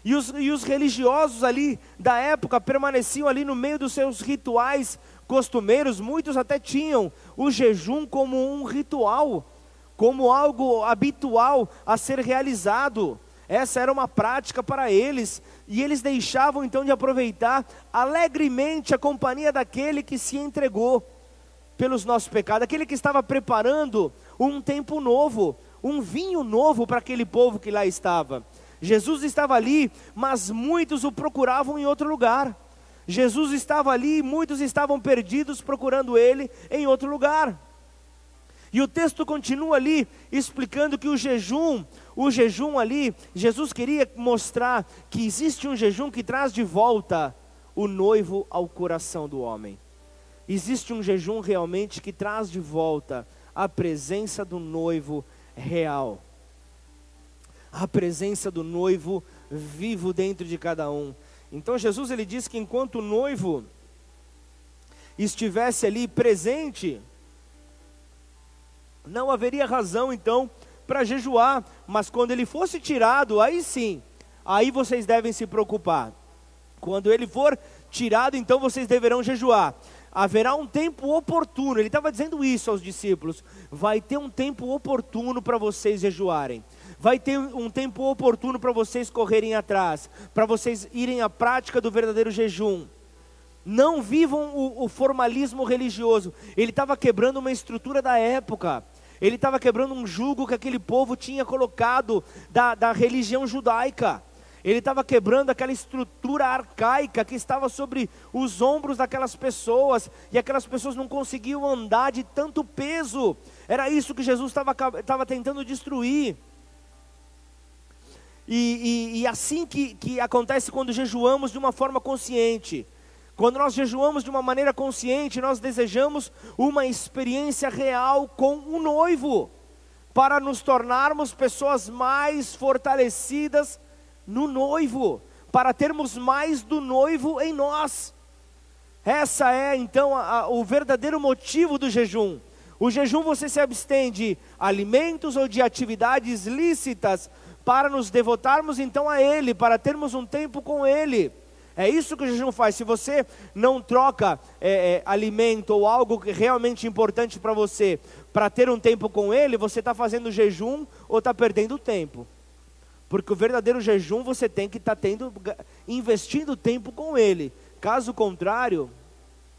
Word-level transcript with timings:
E 0.05 0.17
os, 0.17 0.31
e 0.37 0.51
os 0.51 0.65
religiosos 0.65 1.45
ali 1.45 1.79
da 1.97 2.19
época 2.19 2.61
permaneciam 2.61 3.29
ali 3.29 3.45
no 3.45 3.55
meio 3.55 3.79
dos 3.79 3.93
seus 3.93 4.21
rituais 4.21 4.99
costumeiros, 5.31 6.01
muitos 6.01 6.37
até 6.37 6.59
tinham 6.59 7.13
o 7.37 7.53
jejum 7.53 8.05
como 8.05 8.37
um 8.53 8.65
ritual, 8.65 9.49
como 9.97 10.33
algo 10.33 10.83
habitual 10.83 11.69
a 11.87 11.97
ser 11.97 12.19
realizado. 12.19 13.17
Essa 13.49 13.79
era 13.79 13.93
uma 13.93 14.09
prática 14.09 14.61
para 14.61 14.91
eles, 14.91 15.41
e 15.69 15.85
eles 15.85 16.03
deixavam 16.03 16.65
então 16.65 16.85
de 16.85 16.91
aproveitar 16.91 17.65
alegremente 17.93 18.93
a 18.93 18.99
companhia 18.99 19.53
daquele 19.53 20.03
que 20.03 20.19
se 20.19 20.37
entregou 20.37 21.09
pelos 21.77 22.05
nossos 22.05 22.29
pecados, 22.29 22.65
aquele 22.65 22.85
que 22.85 22.95
estava 22.95 23.23
preparando 23.23 24.13
um 24.39 24.61
tempo 24.61 25.01
novo, 25.01 25.57
um 25.81 26.01
vinho 26.01 26.43
novo 26.43 26.89
para 26.89 26.99
aquele 26.99 27.25
povo 27.25 27.61
que 27.61 27.71
lá 27.71 27.87
estava. 27.87 28.45
Jesus 28.83 29.23
estava 29.23 29.55
ali, 29.55 29.93
mas 30.13 30.51
muitos 30.51 31.05
o 31.05 31.13
procuravam 31.13 31.79
em 31.79 31.87
outro 31.87 32.09
lugar. 32.09 32.57
Jesus 33.11 33.53
estava 33.53 33.91
ali 33.91 34.19
e 34.19 34.23
muitos 34.23 34.61
estavam 34.61 35.01
perdidos 35.01 35.61
procurando 35.61 36.17
ele 36.17 36.51
em 36.71 36.87
outro 36.87 37.11
lugar. 37.11 37.61
E 38.73 38.81
o 38.81 38.87
texto 38.87 39.27
continua 39.27 39.77
ali 39.77 40.07
explicando 40.31 40.97
que 40.97 41.09
o 41.09 41.17
jejum, 41.17 41.85
o 42.15 42.31
jejum 42.31 42.79
ali, 42.79 43.15
Jesus 43.35 43.73
queria 43.73 44.09
mostrar 44.15 44.89
que 45.11 45.27
existe 45.27 45.67
um 45.67 45.75
jejum 45.75 46.11
que 46.11 46.23
traz 46.23 46.53
de 46.53 46.63
volta 46.63 47.35
o 47.75 47.89
noivo 47.89 48.47
ao 48.49 48.69
coração 48.69 49.29
do 49.29 49.41
homem. 49.41 49.77
Existe 50.49 50.93
um 50.93 51.03
jejum 51.03 51.41
realmente 51.41 52.01
que 52.01 52.13
traz 52.13 52.51
de 52.51 52.61
volta 52.61 53.27
a 53.55 53.69
presença 53.69 54.45
do 54.45 54.61
noivo 54.61 55.25
real. 55.57 56.23
A 57.73 57.87
presença 57.89 58.51
do 58.51 58.63
noivo 58.63 59.23
vivo 59.51 60.13
dentro 60.13 60.47
de 60.47 60.57
cada 60.57 60.91
um. 60.91 61.15
Então 61.53 61.77
Jesus 61.77 62.11
ele 62.11 62.25
diz 62.25 62.47
que 62.47 62.59
enquanto 62.59 62.97
o 62.97 63.03
noivo 63.03 63.65
estivesse 65.19 65.87
ali 65.87 66.07
presente, 66.07 67.01
não 69.07 69.31
haveria 69.31 69.67
razão 69.67 70.13
então 70.13 70.49
para 70.87 71.05
jejuar, 71.05 71.65
mas 71.87 72.09
quando 72.09 72.31
ele 72.31 72.47
fosse 72.47 72.81
tirado, 72.81 73.41
aí 73.41 73.63
sim, 73.63 74.03
aí 74.45 74.71
vocês 74.71 75.07
devem 75.07 75.33
se 75.33 75.47
preocupar. 75.47 76.13
Quando 76.81 77.13
ele 77.13 77.27
for 77.27 77.59
tirado, 77.91 78.37
então 78.37 78.59
vocês 78.59 78.87
deverão 78.87 79.23
jejuar 79.23 79.75
haverá 80.13 80.55
um 80.55 80.67
tempo 80.67 81.15
oportuno. 81.15 81.79
Ele 81.79 81.87
estava 81.87 82.11
dizendo 82.11 82.45
isso 82.45 82.71
aos 82.71 82.83
discípulos. 82.83 83.45
Vai 83.71 84.01
ter 84.01 84.19
um 84.19 84.29
tempo 84.29 84.75
oportuno 84.75 85.41
para 85.41 85.59
vocês 85.59 86.01
jejuarem. 86.01 86.65
Vai 87.01 87.19
ter 87.19 87.39
um 87.39 87.71
tempo 87.71 88.11
oportuno 88.11 88.61
para 88.61 88.73
vocês 88.73 89.09
correrem 89.09 89.55
atrás, 89.55 90.11
para 90.35 90.45
vocês 90.45 90.87
irem 90.93 91.23
à 91.23 91.31
prática 91.31 91.81
do 91.81 91.91
verdadeiro 91.91 92.31
jejum. 92.31 92.87
Não 93.65 94.03
vivam 94.03 94.55
o, 94.55 94.85
o 94.85 94.87
formalismo 94.87 95.65
religioso. 95.65 96.31
Ele 96.55 96.69
estava 96.69 96.99
quebrando 96.99 97.39
uma 97.39 97.51
estrutura 97.51 98.03
da 98.03 98.19
época. 98.19 98.85
Ele 99.19 99.37
estava 99.37 99.59
quebrando 99.59 99.95
um 99.95 100.07
jugo 100.07 100.47
que 100.47 100.53
aquele 100.53 100.79
povo 100.79 101.17
tinha 101.17 101.43
colocado 101.43 102.23
da, 102.51 102.75
da 102.75 102.93
religião 102.93 103.47
judaica. 103.47 104.23
Ele 104.63 104.81
estava 104.81 105.03
quebrando 105.03 105.49
aquela 105.49 105.73
estrutura 105.73 106.45
arcaica 106.45 107.25
que 107.25 107.35
estava 107.35 107.71
sobre 107.71 108.11
os 108.31 108.61
ombros 108.61 108.99
daquelas 108.99 109.35
pessoas, 109.35 110.11
e 110.31 110.37
aquelas 110.37 110.67
pessoas 110.67 110.95
não 110.95 111.09
conseguiam 111.09 111.65
andar 111.65 112.13
de 112.13 112.23
tanto 112.25 112.63
peso. 112.63 113.39
Era 113.67 113.89
isso 113.89 114.15
que 114.15 114.23
Jesus 114.23 114.53
estava 114.53 115.25
tentando 115.25 115.65
destruir. 115.65 116.37
E, 118.53 119.13
e, 119.15 119.21
e 119.21 119.27
assim 119.29 119.65
que, 119.65 119.95
que 119.95 120.19
acontece 120.19 120.73
quando 120.73 120.93
jejuamos 120.93 121.53
de 121.53 121.59
uma 121.59 121.71
forma 121.71 122.01
consciente. 122.01 122.85
Quando 123.37 123.61
nós 123.61 123.73
jejuamos 123.73 124.25
de 124.25 124.29
uma 124.29 124.43
maneira 124.43 124.75
consciente, 124.75 125.41
nós 125.41 125.61
desejamos 125.61 126.33
uma 126.59 126.85
experiência 126.85 127.69
real 127.69 128.27
com 128.27 128.57
o 128.57 128.83
noivo, 128.83 129.49
para 130.13 130.41
nos 130.41 130.63
tornarmos 130.63 131.33
pessoas 131.33 131.89
mais 131.89 132.53
fortalecidas 132.53 133.79
no 134.27 134.49
noivo, 134.49 135.23
para 135.53 135.73
termos 135.73 136.19
mais 136.19 136.61
do 136.65 136.81
noivo 136.81 137.41
em 137.41 137.53
nós. 137.53 138.13
Essa 139.05 139.53
é 139.53 139.77
então 139.77 140.15
a, 140.15 140.41
a, 140.41 140.49
o 140.49 140.65
verdadeiro 140.65 141.21
motivo 141.21 141.79
do 141.79 141.89
jejum. 141.89 142.41
O 142.81 142.91
jejum 142.91 143.23
você 143.23 143.49
se 143.49 143.61
abstém 143.61 144.11
de 144.11 144.37
alimentos 144.59 145.37
ou 145.37 145.47
de 145.47 145.63
atividades 145.63 146.47
lícitas 146.47 147.31
para 147.65 147.89
nos 147.89 148.11
devotarmos 148.11 148.79
então 148.79 149.09
a 149.09 149.23
Ele, 149.23 149.55
para 149.55 149.79
termos 149.79 150.15
um 150.15 150.25
tempo 150.25 150.63
com 150.63 150.87
Ele. 150.87 151.33
É 151.77 151.89
isso 151.89 152.17
que 152.17 152.25
o 152.25 152.27
jejum 152.27 152.53
faz. 152.53 152.75
Se 152.75 152.85
você 152.85 153.25
não 153.55 153.81
troca 153.81 154.39
é, 154.61 154.71
é, 154.71 155.03
alimento 155.07 155.71
ou 155.71 155.87
algo 155.87 156.17
realmente 156.19 156.87
importante 156.87 157.39
para 157.39 157.53
você 157.53 157.99
para 158.33 158.51
ter 158.51 158.69
um 158.69 158.79
tempo 158.79 159.09
com 159.09 159.33
Ele, 159.33 159.57
você 159.57 159.79
está 159.79 159.95
fazendo 159.95 160.31
jejum 160.31 160.87
ou 161.09 161.19
está 161.19 161.33
perdendo 161.33 161.79
tempo. 161.79 162.27
Porque 163.11 163.33
o 163.33 163.37
verdadeiro 163.37 163.81
jejum 163.81 164.23
você 164.23 164.49
tem 164.49 164.69
que 164.69 164.79
estar 164.79 164.95
tá 164.95 165.03
tendo, 165.03 165.35
investindo 165.89 166.57
tempo 166.57 166.93
com 166.93 167.19
ele. 167.19 167.53
Caso 167.81 168.15
contrário, 168.15 168.89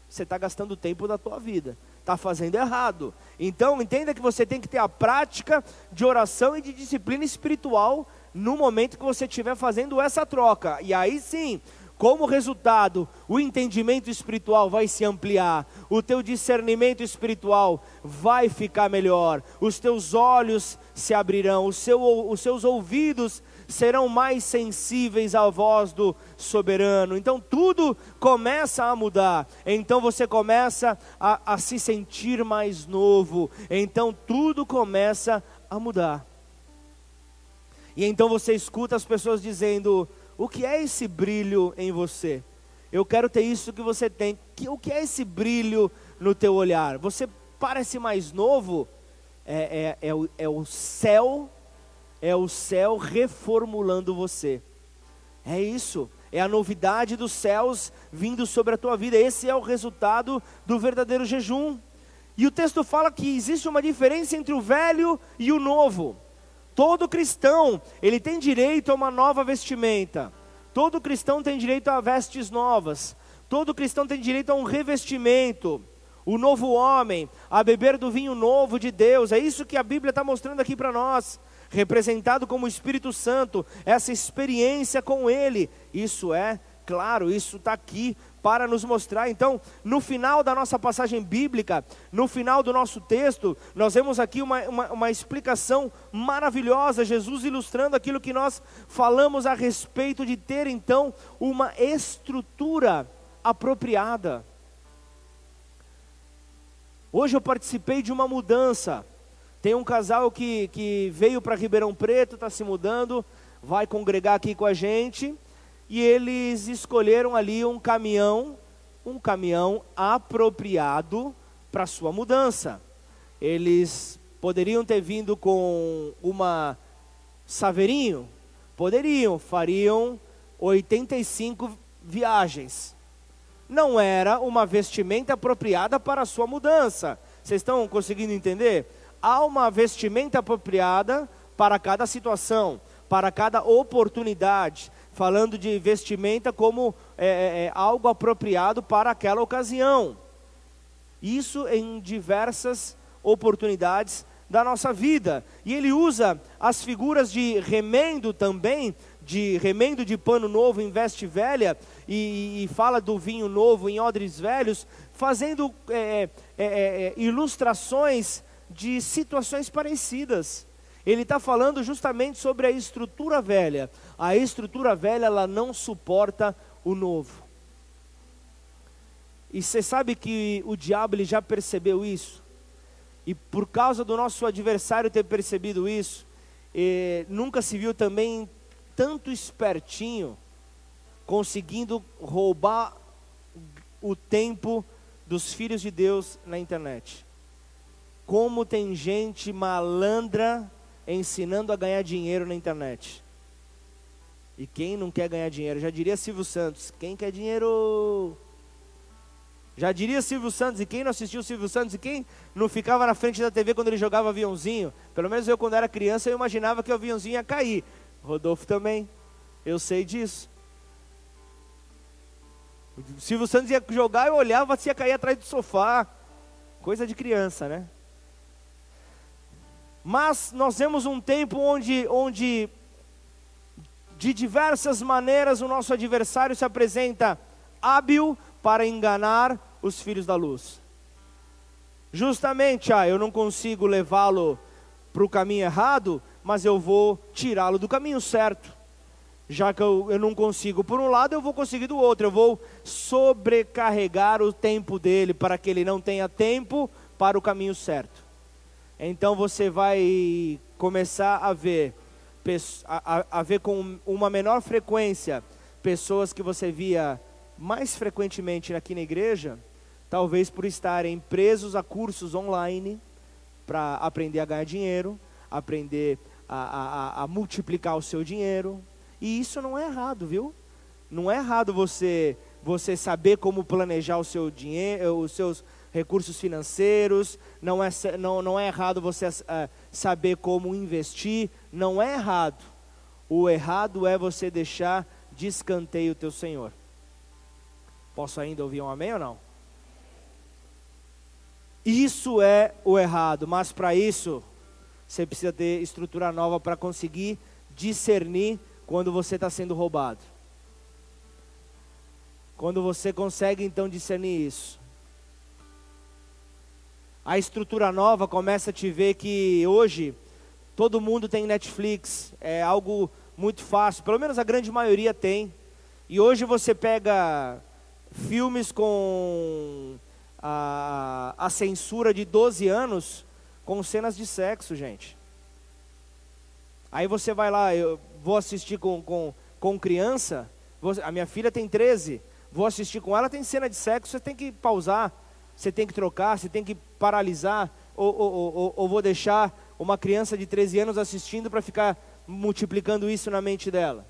você 0.08 0.22
está 0.22 0.38
gastando 0.38 0.74
tempo 0.74 1.06
da 1.06 1.18
tua 1.18 1.38
vida. 1.38 1.76
Está 2.02 2.16
fazendo 2.16 2.56
errado. 2.56 3.14
Então 3.38 3.80
entenda 3.80 4.12
que 4.12 4.20
você 4.20 4.44
tem 4.44 4.60
que 4.60 4.66
ter 4.66 4.78
a 4.78 4.88
prática 4.88 5.62
de 5.92 6.04
oração 6.04 6.56
e 6.56 6.60
de 6.60 6.72
disciplina 6.72 7.24
espiritual 7.24 8.08
no 8.34 8.56
momento 8.56 8.98
que 8.98 9.04
você 9.04 9.24
estiver 9.24 9.54
fazendo 9.54 10.00
essa 10.00 10.26
troca. 10.26 10.80
E 10.82 10.92
aí 10.92 11.20
sim, 11.20 11.60
como 11.96 12.26
resultado, 12.26 13.08
o 13.28 13.38
entendimento 13.38 14.10
espiritual 14.10 14.68
vai 14.68 14.88
se 14.88 15.04
ampliar, 15.04 15.64
o 15.88 16.02
teu 16.02 16.24
discernimento 16.24 17.04
espiritual 17.04 17.84
vai 18.02 18.48
ficar 18.48 18.90
melhor, 18.90 19.40
os 19.60 19.78
teus 19.78 20.12
olhos 20.12 20.76
se 20.92 21.14
abrirão, 21.14 21.70
seu, 21.70 22.02
os 22.28 22.40
seus 22.40 22.64
ouvidos 22.64 23.40
serão 23.68 24.08
mais 24.08 24.44
sensíveis 24.44 25.34
à 25.34 25.48
voz 25.48 25.92
do 25.92 26.14
soberano. 26.36 27.16
Então 27.16 27.40
tudo 27.40 27.96
começa 28.18 28.84
a 28.84 28.96
mudar. 28.96 29.48
Então 29.66 30.00
você 30.00 30.26
começa 30.26 30.98
a, 31.18 31.54
a 31.54 31.58
se 31.58 31.78
sentir 31.78 32.44
mais 32.44 32.86
novo. 32.86 33.50
Então 33.70 34.12
tudo 34.12 34.64
começa 34.66 35.42
a 35.68 35.78
mudar. 35.78 36.26
E 37.96 38.04
então 38.04 38.28
você 38.28 38.54
escuta 38.54 38.96
as 38.96 39.04
pessoas 39.04 39.42
dizendo: 39.42 40.08
O 40.36 40.48
que 40.48 40.64
é 40.64 40.82
esse 40.82 41.06
brilho 41.06 41.74
em 41.76 41.92
você? 41.92 42.42
Eu 42.90 43.04
quero 43.04 43.28
ter 43.28 43.42
isso 43.42 43.72
que 43.72 43.82
você 43.82 44.10
tem. 44.10 44.38
O 44.68 44.78
que 44.78 44.92
é 44.92 45.02
esse 45.02 45.24
brilho 45.24 45.90
no 46.20 46.34
teu 46.34 46.54
olhar? 46.54 46.98
Você 46.98 47.28
parece 47.58 47.98
mais 47.98 48.32
novo? 48.32 48.86
é, 49.44 49.96
é, 50.00 50.08
é, 50.08 50.14
o, 50.14 50.28
é 50.38 50.48
o 50.48 50.64
céu, 50.64 51.50
é 52.22 52.34
o 52.36 52.48
céu 52.48 52.96
reformulando 52.96 54.14
você. 54.14 54.62
É 55.44 55.60
isso, 55.60 56.08
é 56.30 56.40
a 56.40 56.46
novidade 56.46 57.16
dos 57.16 57.32
céus 57.32 57.92
vindo 58.12 58.46
sobre 58.46 58.74
a 58.74 58.78
tua 58.78 58.96
vida. 58.96 59.16
Esse 59.16 59.48
é 59.48 59.54
o 59.54 59.60
resultado 59.60 60.40
do 60.64 60.78
verdadeiro 60.78 61.24
jejum. 61.24 61.78
E 62.36 62.46
o 62.46 62.50
texto 62.50 62.84
fala 62.84 63.10
que 63.10 63.36
existe 63.36 63.68
uma 63.68 63.82
diferença 63.82 64.36
entre 64.36 64.54
o 64.54 64.60
velho 64.60 65.18
e 65.36 65.50
o 65.50 65.58
novo. 65.58 66.16
Todo 66.76 67.08
cristão, 67.08 67.82
ele 68.00 68.20
tem 68.20 68.38
direito 68.38 68.90
a 68.90 68.94
uma 68.94 69.10
nova 69.10 69.42
vestimenta. 69.42 70.32
Todo 70.72 71.00
cristão 71.00 71.42
tem 71.42 71.58
direito 71.58 71.88
a 71.88 72.00
vestes 72.00 72.50
novas. 72.50 73.16
Todo 73.48 73.74
cristão 73.74 74.06
tem 74.06 74.20
direito 74.20 74.50
a 74.50 74.54
um 74.54 74.62
revestimento. 74.62 75.84
o 76.24 76.38
novo 76.38 76.70
homem, 76.70 77.28
a 77.50 77.64
beber 77.64 77.98
do 77.98 78.10
vinho 78.10 78.34
novo 78.34 78.78
de 78.78 78.90
Deus. 78.90 79.32
É 79.32 79.38
isso 79.38 79.66
que 79.66 79.76
a 79.76 79.82
Bíblia 79.82 80.10
está 80.10 80.22
mostrando 80.22 80.60
aqui 80.60 80.76
para 80.76 80.92
nós, 80.92 81.40
representado 81.72 82.46
como 82.46 82.68
Espírito 82.68 83.12
Santo, 83.12 83.66
essa 83.84 84.12
experiência 84.12 85.02
com 85.02 85.28
Ele. 85.28 85.68
Isso 85.92 86.32
é 86.32 86.60
claro, 86.84 87.30
isso 87.30 87.56
está 87.56 87.72
aqui 87.72 88.16
para 88.42 88.66
nos 88.66 88.84
mostrar. 88.84 89.30
Então, 89.30 89.60
no 89.82 90.00
final 90.00 90.42
da 90.42 90.54
nossa 90.54 90.78
passagem 90.78 91.22
bíblica, 91.22 91.84
no 92.10 92.28
final 92.28 92.62
do 92.62 92.72
nosso 92.72 93.00
texto, 93.00 93.56
nós 93.74 93.94
vemos 93.94 94.20
aqui 94.20 94.42
uma, 94.42 94.60
uma, 94.68 94.92
uma, 94.92 95.10
explicação 95.10 95.90
maravilhosa, 96.10 97.04
Jesus 97.04 97.44
ilustrando 97.44 97.96
aquilo 97.96 98.20
que 98.20 98.32
nós 98.32 98.60
falamos 98.88 99.46
a 99.46 99.54
respeito 99.54 100.26
de 100.26 100.36
ter 100.36 100.66
então 100.66 101.14
uma 101.40 101.72
estrutura 101.78 103.08
apropriada. 103.42 104.44
Hoje 107.12 107.36
eu 107.36 107.40
participei 107.40 108.02
de 108.02 108.12
uma 108.12 108.26
mudança. 108.26 109.04
Tem 109.62 109.76
um 109.76 109.84
casal 109.84 110.28
que, 110.28 110.66
que 110.68 111.08
veio 111.14 111.40
para 111.40 111.54
Ribeirão 111.54 111.94
Preto, 111.94 112.34
está 112.34 112.50
se 112.50 112.64
mudando, 112.64 113.24
vai 113.62 113.86
congregar 113.86 114.34
aqui 114.34 114.56
com 114.56 114.66
a 114.66 114.74
gente 114.74 115.36
e 115.88 116.00
eles 116.00 116.66
escolheram 116.66 117.36
ali 117.36 117.64
um 117.64 117.78
caminhão, 117.78 118.58
um 119.06 119.20
caminhão 119.20 119.84
apropriado 119.94 121.32
para 121.70 121.86
sua 121.86 122.10
mudança. 122.10 122.82
Eles 123.40 124.18
poderiam 124.40 124.84
ter 124.84 125.00
vindo 125.00 125.36
com 125.36 126.12
uma 126.20 126.76
Saveirinho, 127.46 128.28
poderiam, 128.76 129.38
fariam 129.38 130.18
85 130.58 131.78
viagens. 132.02 132.96
Não 133.68 134.00
era 134.00 134.40
uma 134.40 134.66
vestimenta 134.66 135.34
apropriada 135.34 136.00
para 136.00 136.22
a 136.22 136.26
sua 136.26 136.48
mudança. 136.48 137.16
Vocês 137.44 137.60
estão 137.60 137.86
conseguindo 137.86 138.32
entender? 138.32 138.86
Há 139.22 139.44
uma 139.44 139.70
vestimenta 139.70 140.40
apropriada 140.40 141.28
para 141.56 141.78
cada 141.78 142.06
situação, 142.06 142.80
para 143.08 143.30
cada 143.30 143.62
oportunidade 143.62 144.90
falando 145.12 145.58
de 145.58 145.78
vestimenta 145.78 146.52
como 146.52 146.94
é, 147.16 147.26
é, 147.26 147.64
é, 147.66 147.72
algo 147.74 148.08
apropriado 148.08 148.82
para 148.82 149.10
aquela 149.10 149.42
ocasião. 149.42 150.16
Isso 151.22 151.68
em 151.68 152.00
diversas 152.00 152.96
oportunidades 153.22 154.26
da 154.48 154.64
nossa 154.64 154.92
vida. 154.92 155.44
E 155.64 155.74
ele 155.74 155.92
usa 155.92 156.40
as 156.58 156.82
figuras 156.82 157.30
de 157.30 157.60
remendo 157.60 158.32
também, 158.32 158.94
de 159.20 159.56
remendo 159.58 160.04
de 160.04 160.18
pano 160.18 160.48
novo 160.48 160.80
em 160.80 160.90
veste 160.90 161.26
velha, 161.26 161.76
e, 162.08 162.64
e 162.64 162.74
fala 162.74 163.00
do 163.00 163.18
vinho 163.18 163.48
novo 163.48 163.88
em 163.88 164.00
odres 164.00 164.40
velhos, 164.40 164.86
fazendo 165.12 165.72
é, 165.88 166.28
é, 166.58 166.64
é 166.64 167.14
ilustrações 167.16 168.42
de 168.74 169.00
situações 169.00 169.68
parecidas. 169.68 170.66
Ele 171.04 171.22
está 171.22 171.38
falando 171.40 171.82
justamente 171.82 172.38
sobre 172.38 172.66
a 172.66 172.70
estrutura 172.70 173.42
velha. 173.42 173.90
A 174.18 174.36
estrutura 174.36 174.94
velha 174.94 175.26
ela 175.26 175.46
não 175.46 175.72
suporta 175.74 176.56
o 176.84 176.94
novo. 176.94 177.42
E 179.52 179.62
você 179.62 179.82
sabe 179.82 180.14
que 180.14 180.62
o 180.64 180.76
diabo 180.76 181.16
ele 181.16 181.24
já 181.24 181.42
percebeu 181.42 182.04
isso. 182.04 182.42
E 183.26 183.34
por 183.34 183.66
causa 183.66 184.04
do 184.04 184.16
nosso 184.16 184.46
adversário 184.46 185.10
ter 185.10 185.24
percebido 185.24 185.88
isso, 185.88 186.26
eh, 186.74 187.26
nunca 187.28 187.60
se 187.60 187.76
viu 187.76 187.92
também 187.92 188.48
tanto 188.96 189.30
espertinho 189.30 190.36
conseguindo 191.26 192.04
roubar 192.20 192.96
o 194.00 194.16
tempo 194.16 194.84
dos 195.26 195.52
filhos 195.52 195.80
de 195.80 195.90
Deus 195.90 196.38
na 196.44 196.58
internet. 196.58 197.24
Como 198.26 198.64
tem 198.64 198.94
gente 198.94 199.52
malandra 199.52 200.70
ensinando 201.06 201.72
a 201.72 201.76
ganhar 201.76 202.02
dinheiro 202.02 202.46
na 202.46 202.54
internet. 202.54 203.22
E 204.56 204.66
quem 204.66 204.96
não 204.96 205.10
quer 205.10 205.28
ganhar 205.28 205.48
dinheiro? 205.48 205.80
Já 205.80 205.90
diria 205.90 206.16
Silvio 206.16 206.44
Santos: 206.44 206.92
quem 206.98 207.16
quer 207.16 207.32
dinheiro? 207.32 208.36
Já 209.76 209.90
diria 209.90 210.20
Silvio 210.20 210.50
Santos, 210.50 210.80
e 210.80 210.86
quem 210.86 211.02
não 211.02 211.10
assistiu 211.10 211.42
Silvio 211.42 211.68
Santos, 211.68 211.94
e 211.94 211.98
quem 211.98 212.26
não 212.54 212.68
ficava 212.68 213.06
na 213.06 213.14
frente 213.14 213.40
da 213.40 213.50
TV 213.50 213.72
quando 213.72 213.88
ele 213.88 213.96
jogava 213.96 214.28
aviãozinho? 214.28 214.92
Pelo 215.14 215.30
menos 215.30 215.48
eu, 215.48 215.56
quando 215.56 215.74
era 215.74 215.88
criança, 215.88 216.28
eu 216.28 216.36
imaginava 216.36 216.82
que 216.82 216.90
o 216.90 216.94
aviãozinho 216.94 217.34
ia 217.34 217.42
cair. 217.42 217.82
Rodolfo 218.22 218.66
também, 218.66 219.08
eu 219.64 219.78
sei 219.78 220.04
disso. 220.04 220.50
O 223.16 223.20
Silvio 223.20 223.46
Santos 223.46 223.70
ia 223.70 223.82
jogar, 223.88 224.28
eu 224.28 224.34
olhava, 224.34 224.76
se 224.76 224.90
ia 224.90 224.94
cair 224.94 225.12
atrás 225.12 225.38
do 225.38 225.44
sofá. 225.44 226.06
Coisa 226.82 227.06
de 227.06 227.14
criança, 227.14 227.66
né? 227.66 227.88
Mas 230.04 230.52
nós 230.52 230.78
vemos 230.78 231.06
um 231.06 231.20
tempo 231.20 231.58
onde, 231.58 232.06
onde 232.08 232.68
de 234.18 234.34
diversas 234.34 235.00
maneiras 235.00 235.60
o 235.60 235.68
nosso 235.68 235.92
adversário 235.92 236.56
se 236.56 236.64
apresenta 236.64 237.38
hábil 237.80 238.36
para 238.62 238.86
enganar 238.86 239.58
os 239.80 240.00
filhos 240.00 240.26
da 240.26 240.34
luz. 240.34 240.80
Justamente, 242.12 242.92
ah, 242.92 243.08
eu 243.08 243.18
não 243.18 243.30
consigo 243.30 243.86
levá-lo 243.86 244.58
para 245.12 245.24
o 245.24 245.28
caminho 245.28 245.64
errado, 245.64 246.20
mas 246.42 246.64
eu 246.64 246.78
vou 246.78 247.18
tirá-lo 247.32 247.78
do 247.78 247.88
caminho 247.88 248.20
certo. 248.20 248.72
Já 249.48 249.72
que 249.72 249.82
eu, 249.82 250.06
eu 250.10 250.18
não 250.18 250.34
consigo 250.34 250.82
por 250.82 250.98
um 250.98 251.08
lado, 251.08 251.34
eu 251.34 251.40
vou 251.40 251.52
conseguir 251.52 251.86
do 251.86 251.96
outro. 251.96 252.26
Eu 252.26 252.30
vou 252.30 252.60
sobrecarregar 252.84 254.40
o 254.40 254.52
tempo 254.52 254.98
dele 254.98 255.34
para 255.34 255.58
que 255.58 255.68
ele 255.68 255.84
não 255.84 256.00
tenha 256.00 256.28
tempo 256.28 256.88
para 257.18 257.36
o 257.36 257.42
caminho 257.42 257.74
certo 257.74 258.21
então 259.04 259.34
você 259.34 259.68
vai 259.68 260.60
começar 260.78 261.38
a 261.38 261.52
ver, 261.52 261.92
a, 262.84 263.40
a, 263.40 263.42
ver 263.42 263.58
com 263.58 263.98
uma 264.06 264.30
menor 264.30 264.62
frequência 264.62 265.42
pessoas 265.82 266.32
que 266.32 266.40
você 266.40 266.70
via 266.70 267.20
mais 267.58 267.96
frequentemente 267.96 268.72
aqui 268.72 268.94
na 268.94 269.00
igreja, 269.00 269.58
talvez 270.08 270.50
por 270.50 270.64
estarem 270.64 271.18
presos 271.18 271.74
a 271.74 271.82
cursos 271.82 272.32
online 272.32 273.00
para 273.66 273.96
aprender 273.96 274.38
a 274.38 274.44
ganhar 274.44 274.64
dinheiro, 274.64 275.18
aprender 275.50 276.16
a, 276.48 276.56
a, 276.56 277.22
a, 277.24 277.26
multiplicar 277.26 277.96
o 277.96 278.02
seu 278.02 278.22
dinheiro. 278.22 278.80
E 279.20 279.40
isso 279.40 279.60
não 279.60 279.76
é 279.76 279.86
errado, 279.86 280.28
viu? 280.28 280.54
Não 281.10 281.28
é 281.28 281.38
errado 281.38 281.74
você 281.74 282.36
você 282.62 282.96
saber 282.96 283.38
como 283.38 283.64
planejar 283.64 284.18
o 284.18 284.24
seu 284.24 284.48
dinheiro, 284.48 285.18
os 285.18 285.32
seus 285.32 285.64
recursos 285.92 286.40
financeiros, 286.40 287.38
não 287.60 287.84
é, 287.84 287.90
não, 288.18 288.40
não 288.40 288.58
é 288.58 288.66
errado 288.66 289.00
você 289.00 289.28
uh, 289.28 289.68
saber 289.90 290.36
como 290.36 290.74
investir, 290.74 291.50
não 291.70 292.00
é 292.00 292.14
errado. 292.14 292.64
O 293.28 293.48
errado 293.48 294.06
é 294.06 294.16
você 294.16 294.50
deixar 294.50 295.06
de 295.32 295.46
escanteio 295.46 296.12
o 296.12 296.14
teu 296.16 296.30
Senhor. 296.30 296.72
Posso 298.14 298.40
ainda 298.40 298.62
ouvir 298.62 298.80
um 298.80 298.88
amém 298.88 299.12
ou 299.12 299.18
não? 299.18 299.38
Isso 301.84 302.40
é 302.40 302.74
o 302.84 302.98
errado, 302.98 303.46
mas 303.46 303.72
para 303.72 303.94
isso 303.94 304.42
você 305.06 305.26
precisa 305.26 305.52
ter 305.52 305.82
estrutura 305.82 306.32
nova 306.32 306.58
para 306.58 306.76
conseguir 306.76 307.38
discernir 307.74 308.58
quando 308.86 309.12
você 309.12 309.34
está 309.34 309.50
sendo 309.50 309.74
roubado. 309.74 310.20
Quando 312.56 312.82
você 312.82 313.12
consegue 313.12 313.64
então 313.64 313.88
discernir 313.88 314.46
isso, 314.46 314.81
a 317.24 317.38
estrutura 317.38 317.92
nova 317.92 318.26
começa 318.26 318.70
a 318.70 318.72
te 318.72 318.90
ver 318.90 319.14
que 319.14 319.64
hoje 319.66 320.14
todo 320.74 321.00
mundo 321.00 321.28
tem 321.28 321.46
Netflix, 321.46 322.34
é 322.40 322.62
algo 322.62 323.08
muito 323.36 323.62
fácil, 323.62 324.02
pelo 324.02 324.18
menos 324.18 324.38
a 324.38 324.42
grande 324.42 324.72
maioria 324.72 325.14
tem. 325.14 325.54
E 326.08 326.20
hoje 326.20 326.44
você 326.44 326.74
pega 326.74 327.62
filmes 328.10 328.72
com 328.72 329.96
a, 330.42 331.34
a 331.38 331.48
censura 331.48 332.12
de 332.12 332.24
12 332.24 332.66
anos 332.66 333.24
com 333.64 333.80
cenas 333.82 334.16
de 334.16 334.26
sexo, 334.26 334.74
gente. 334.74 335.16
Aí 336.90 337.06
você 337.06 337.32
vai 337.32 337.50
lá, 337.50 337.74
eu 337.74 338.00
vou 338.22 338.36
assistir 338.36 338.78
com, 338.78 339.00
com, 339.00 339.32
com 339.60 339.78
criança, 339.78 340.50
vou, 340.80 340.92
a 341.02 341.12
minha 341.12 341.26
filha 341.26 341.52
tem 341.52 341.68
13, 341.68 342.20
vou 342.50 342.66
assistir 342.66 343.00
com 343.00 343.16
ela, 343.16 343.30
tem 343.30 343.44
cena 343.44 343.68
de 343.68 343.76
sexo, 343.76 344.10
você 344.10 344.20
tem 344.20 344.34
que 344.34 344.50
pausar 344.50 345.12
você 345.56 345.70
tem 345.70 345.86
que 345.86 345.94
trocar, 345.94 346.38
você 346.38 346.48
tem 346.48 346.64
que 346.64 346.74
paralisar, 346.74 347.70
ou, 347.96 348.14
ou, 348.14 348.54
ou, 348.54 348.74
ou 348.76 348.88
vou 348.88 349.02
deixar 349.02 349.56
uma 349.78 349.98
criança 349.98 350.36
de 350.36 350.46
13 350.46 350.80
anos 350.80 350.98
assistindo 350.98 351.50
para 351.50 351.62
ficar 351.62 351.96
multiplicando 352.26 353.10
isso 353.10 353.30
na 353.30 353.40
mente 353.40 353.70
dela. 353.70 354.06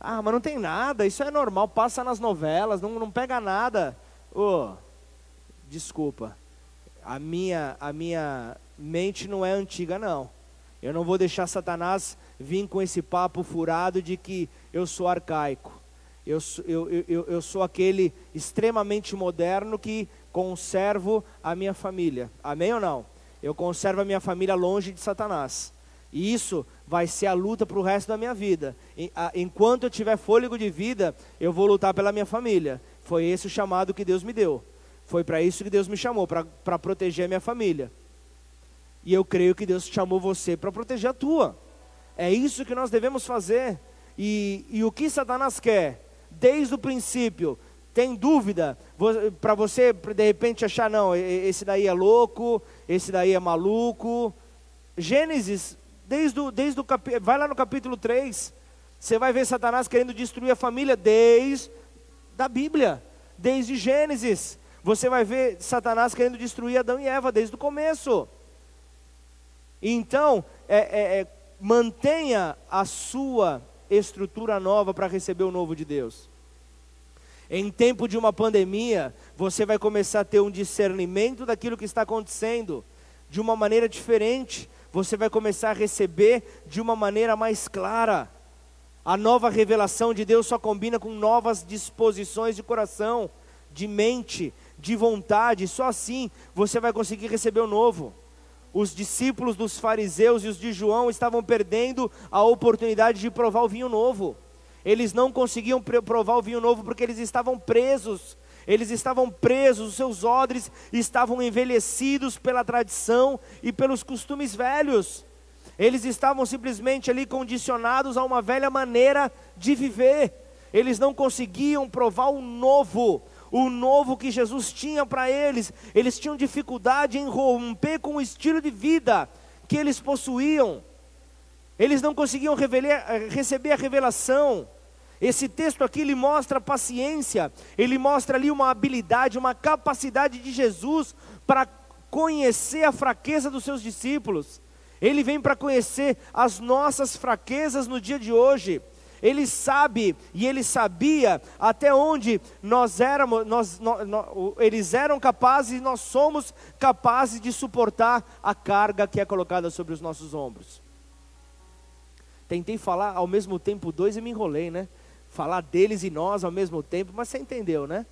Ah, 0.00 0.20
mas 0.20 0.34
não 0.34 0.40
tem 0.40 0.58
nada, 0.58 1.06
isso 1.06 1.22
é 1.22 1.30
normal, 1.30 1.68
passa 1.68 2.04
nas 2.04 2.20
novelas, 2.20 2.80
não, 2.80 2.98
não 2.98 3.10
pega 3.10 3.40
nada. 3.40 3.96
Oh, 4.34 4.72
desculpa, 5.68 6.36
a 7.02 7.18
minha, 7.18 7.76
a 7.80 7.92
minha 7.92 8.56
mente 8.78 9.28
não 9.28 9.44
é 9.44 9.52
antiga, 9.52 9.98
não. 9.98 10.28
Eu 10.82 10.92
não 10.92 11.04
vou 11.04 11.16
deixar 11.16 11.46
Satanás 11.46 12.18
vir 12.38 12.68
com 12.68 12.82
esse 12.82 13.00
papo 13.00 13.42
furado 13.42 14.02
de 14.02 14.16
que 14.16 14.48
eu 14.72 14.86
sou 14.86 15.08
arcaico. 15.08 15.83
Eu, 16.26 16.38
eu, 16.66 17.04
eu, 17.06 17.24
eu 17.26 17.42
sou 17.42 17.62
aquele 17.62 18.12
extremamente 18.34 19.14
moderno 19.14 19.78
que 19.78 20.08
conservo 20.32 21.22
a 21.42 21.54
minha 21.54 21.74
família. 21.74 22.30
Amém 22.42 22.72
ou 22.72 22.80
não? 22.80 23.06
Eu 23.42 23.54
conservo 23.54 24.00
a 24.00 24.04
minha 24.04 24.20
família 24.20 24.54
longe 24.54 24.90
de 24.90 25.00
Satanás. 25.00 25.72
E 26.10 26.32
isso 26.32 26.64
vai 26.86 27.06
ser 27.06 27.26
a 27.26 27.32
luta 27.34 27.66
para 27.66 27.78
o 27.78 27.82
resto 27.82 28.08
da 28.08 28.16
minha 28.16 28.32
vida. 28.32 28.76
Enquanto 29.34 29.82
eu 29.82 29.90
tiver 29.90 30.16
fôlego 30.16 30.56
de 30.56 30.70
vida, 30.70 31.14
eu 31.40 31.52
vou 31.52 31.66
lutar 31.66 31.92
pela 31.92 32.12
minha 32.12 32.24
família. 32.24 32.80
Foi 33.02 33.24
esse 33.24 33.48
o 33.48 33.50
chamado 33.50 33.92
que 33.92 34.04
Deus 34.04 34.22
me 34.22 34.32
deu. 34.32 34.64
Foi 35.04 35.22
para 35.22 35.42
isso 35.42 35.62
que 35.62 35.68
Deus 35.68 35.88
me 35.88 35.96
chamou, 35.96 36.26
para 36.26 36.78
proteger 36.78 37.26
a 37.26 37.28
minha 37.28 37.40
família. 37.40 37.92
E 39.04 39.12
eu 39.12 39.24
creio 39.24 39.54
que 39.54 39.66
Deus 39.66 39.86
chamou 39.86 40.18
você 40.18 40.56
para 40.56 40.72
proteger 40.72 41.10
a 41.10 41.12
tua. 41.12 41.58
É 42.16 42.32
isso 42.32 42.64
que 42.64 42.74
nós 42.74 42.90
devemos 42.90 43.26
fazer. 43.26 43.78
E, 44.16 44.64
e 44.70 44.84
o 44.84 44.92
que 44.92 45.10
Satanás 45.10 45.60
quer? 45.60 46.03
Desde 46.38 46.74
o 46.74 46.78
princípio, 46.78 47.58
tem 47.92 48.14
dúvida? 48.14 48.76
Para 49.40 49.54
você, 49.54 49.92
de 49.92 50.24
repente, 50.24 50.64
achar, 50.64 50.90
não, 50.90 51.14
esse 51.14 51.64
daí 51.64 51.86
é 51.86 51.92
louco, 51.92 52.60
esse 52.88 53.12
daí 53.12 53.32
é 53.32 53.38
maluco. 53.38 54.34
Gênesis, 54.98 55.78
desde 56.06 56.40
o, 56.40 56.50
desde 56.50 56.80
o 56.80 56.84
cap... 56.84 57.18
vai 57.20 57.38
lá 57.38 57.46
no 57.46 57.54
capítulo 57.54 57.96
3, 57.96 58.52
você 58.98 59.18
vai 59.18 59.32
ver 59.32 59.44
Satanás 59.44 59.86
querendo 59.86 60.14
destruir 60.14 60.50
a 60.50 60.56
família 60.56 60.96
desde 60.96 61.70
da 62.36 62.48
Bíblia, 62.48 63.02
desde 63.38 63.76
Gênesis. 63.76 64.58
Você 64.82 65.08
vai 65.08 65.24
ver 65.24 65.56
Satanás 65.60 66.14
querendo 66.14 66.36
destruir 66.36 66.78
Adão 66.78 66.98
e 66.98 67.06
Eva 67.06 67.30
desde 67.30 67.54
o 67.54 67.58
começo. 67.58 68.28
Então, 69.80 70.44
é, 70.68 70.78
é, 70.78 71.20
é, 71.20 71.26
mantenha 71.60 72.56
a 72.70 72.84
sua 72.84 73.62
estrutura 73.90 74.58
nova 74.58 74.92
para 74.92 75.06
receber 75.06 75.44
o 75.44 75.50
novo 75.50 75.74
de 75.74 75.84
Deus. 75.84 76.28
Em 77.50 77.70
tempo 77.70 78.08
de 78.08 78.16
uma 78.16 78.32
pandemia, 78.32 79.14
você 79.36 79.66
vai 79.66 79.78
começar 79.78 80.20
a 80.20 80.24
ter 80.24 80.40
um 80.40 80.50
discernimento 80.50 81.44
daquilo 81.44 81.76
que 81.76 81.84
está 81.84 82.02
acontecendo 82.02 82.84
de 83.28 83.40
uma 83.40 83.54
maneira 83.54 83.88
diferente. 83.88 84.68
Você 84.92 85.16
vai 85.16 85.28
começar 85.28 85.70
a 85.70 85.74
receber 85.74 86.62
de 86.66 86.80
uma 86.80 86.96
maneira 86.96 87.36
mais 87.36 87.68
clara. 87.68 88.30
A 89.04 89.16
nova 89.16 89.50
revelação 89.50 90.14
de 90.14 90.24
Deus 90.24 90.46
só 90.46 90.58
combina 90.58 90.98
com 90.98 91.10
novas 91.10 91.64
disposições 91.66 92.56
de 92.56 92.62
coração, 92.62 93.30
de 93.70 93.86
mente, 93.86 94.54
de 94.78 94.96
vontade, 94.96 95.68
só 95.68 95.88
assim 95.88 96.30
você 96.54 96.80
vai 96.80 96.92
conseguir 96.92 97.26
receber 97.26 97.60
o 97.60 97.66
novo. 97.66 98.14
Os 98.74 98.92
discípulos 98.92 99.54
dos 99.54 99.78
fariseus 99.78 100.42
e 100.42 100.48
os 100.48 100.58
de 100.58 100.72
João 100.72 101.08
estavam 101.08 101.44
perdendo 101.44 102.10
a 102.28 102.42
oportunidade 102.42 103.20
de 103.20 103.30
provar 103.30 103.62
o 103.62 103.68
vinho 103.68 103.88
novo. 103.88 104.36
Eles 104.84 105.12
não 105.12 105.30
conseguiam 105.30 105.80
provar 105.80 106.36
o 106.36 106.42
vinho 106.42 106.60
novo 106.60 106.82
porque 106.82 107.04
eles 107.04 107.18
estavam 107.18 107.56
presos. 107.56 108.36
Eles 108.66 108.90
estavam 108.90 109.30
presos, 109.30 109.90
os 109.90 109.94
seus 109.94 110.24
odres 110.24 110.72
estavam 110.92 111.40
envelhecidos 111.40 112.36
pela 112.36 112.64
tradição 112.64 113.38
e 113.62 113.72
pelos 113.72 114.02
costumes 114.02 114.56
velhos. 114.56 115.24
Eles 115.78 116.04
estavam 116.04 116.44
simplesmente 116.44 117.10
ali 117.10 117.26
condicionados 117.26 118.16
a 118.16 118.24
uma 118.24 118.42
velha 118.42 118.70
maneira 118.70 119.30
de 119.56 119.76
viver. 119.76 120.32
Eles 120.72 120.98
não 120.98 121.14
conseguiam 121.14 121.88
provar 121.88 122.30
o 122.30 122.40
novo, 122.40 123.22
o 123.56 123.70
novo 123.70 124.16
que 124.16 124.32
Jesus 124.32 124.72
tinha 124.72 125.06
para 125.06 125.30
eles. 125.30 125.72
Eles 125.94 126.18
tinham 126.18 126.36
dificuldade 126.36 127.18
em 127.18 127.28
romper 127.28 128.00
com 128.00 128.16
o 128.16 128.20
estilo 128.20 128.60
de 128.60 128.68
vida 128.68 129.28
que 129.68 129.76
eles 129.76 130.00
possuíam. 130.00 130.82
Eles 131.78 132.02
não 132.02 132.12
conseguiam 132.12 132.56
revelar, 132.56 133.04
eh, 133.08 133.28
receber 133.30 133.70
a 133.70 133.76
revelação. 133.76 134.68
Esse 135.20 135.48
texto 135.48 135.84
aqui 135.84 136.00
ele 136.00 136.16
mostra 136.16 136.60
paciência, 136.60 137.52
ele 137.78 137.96
mostra 137.96 138.36
ali 138.36 138.50
uma 138.50 138.70
habilidade, 138.70 139.38
uma 139.38 139.54
capacidade 139.54 140.40
de 140.40 140.50
Jesus 140.50 141.14
para 141.46 141.64
conhecer 142.10 142.82
a 142.82 142.90
fraqueza 142.90 143.48
dos 143.52 143.62
seus 143.62 143.80
discípulos. 143.80 144.60
Ele 145.00 145.22
vem 145.22 145.40
para 145.40 145.54
conhecer 145.54 146.16
as 146.32 146.58
nossas 146.58 147.14
fraquezas 147.14 147.86
no 147.86 148.00
dia 148.00 148.18
de 148.18 148.32
hoje. 148.32 148.82
Ele 149.24 149.46
sabe 149.46 150.14
e 150.34 150.46
ele 150.46 150.62
sabia 150.62 151.40
até 151.58 151.94
onde 151.94 152.38
nós 152.62 153.00
éramos, 153.00 153.46
nós, 153.46 153.78
nós, 153.78 154.06
nós, 154.06 154.26
eles 154.58 154.92
eram 154.92 155.18
capazes 155.18 155.78
e 155.78 155.80
nós 155.80 156.02
somos 156.02 156.52
capazes 156.78 157.40
de 157.40 157.50
suportar 157.50 158.22
a 158.42 158.54
carga 158.54 159.08
que 159.08 159.18
é 159.18 159.24
colocada 159.24 159.70
sobre 159.70 159.94
os 159.94 160.00
nossos 160.02 160.34
ombros. 160.34 160.82
Tentei 162.46 162.76
falar 162.76 163.14
ao 163.16 163.26
mesmo 163.26 163.58
tempo 163.58 163.90
dois 163.90 164.14
e 164.14 164.20
me 164.20 164.28
enrolei, 164.28 164.70
né? 164.70 164.86
Falar 165.30 165.62
deles 165.62 166.04
e 166.04 166.10
nós 166.10 166.44
ao 166.44 166.50
mesmo 166.50 166.82
tempo, 166.82 167.10
mas 167.14 167.30
você 167.30 167.38
entendeu, 167.38 167.86
né? 167.86 168.04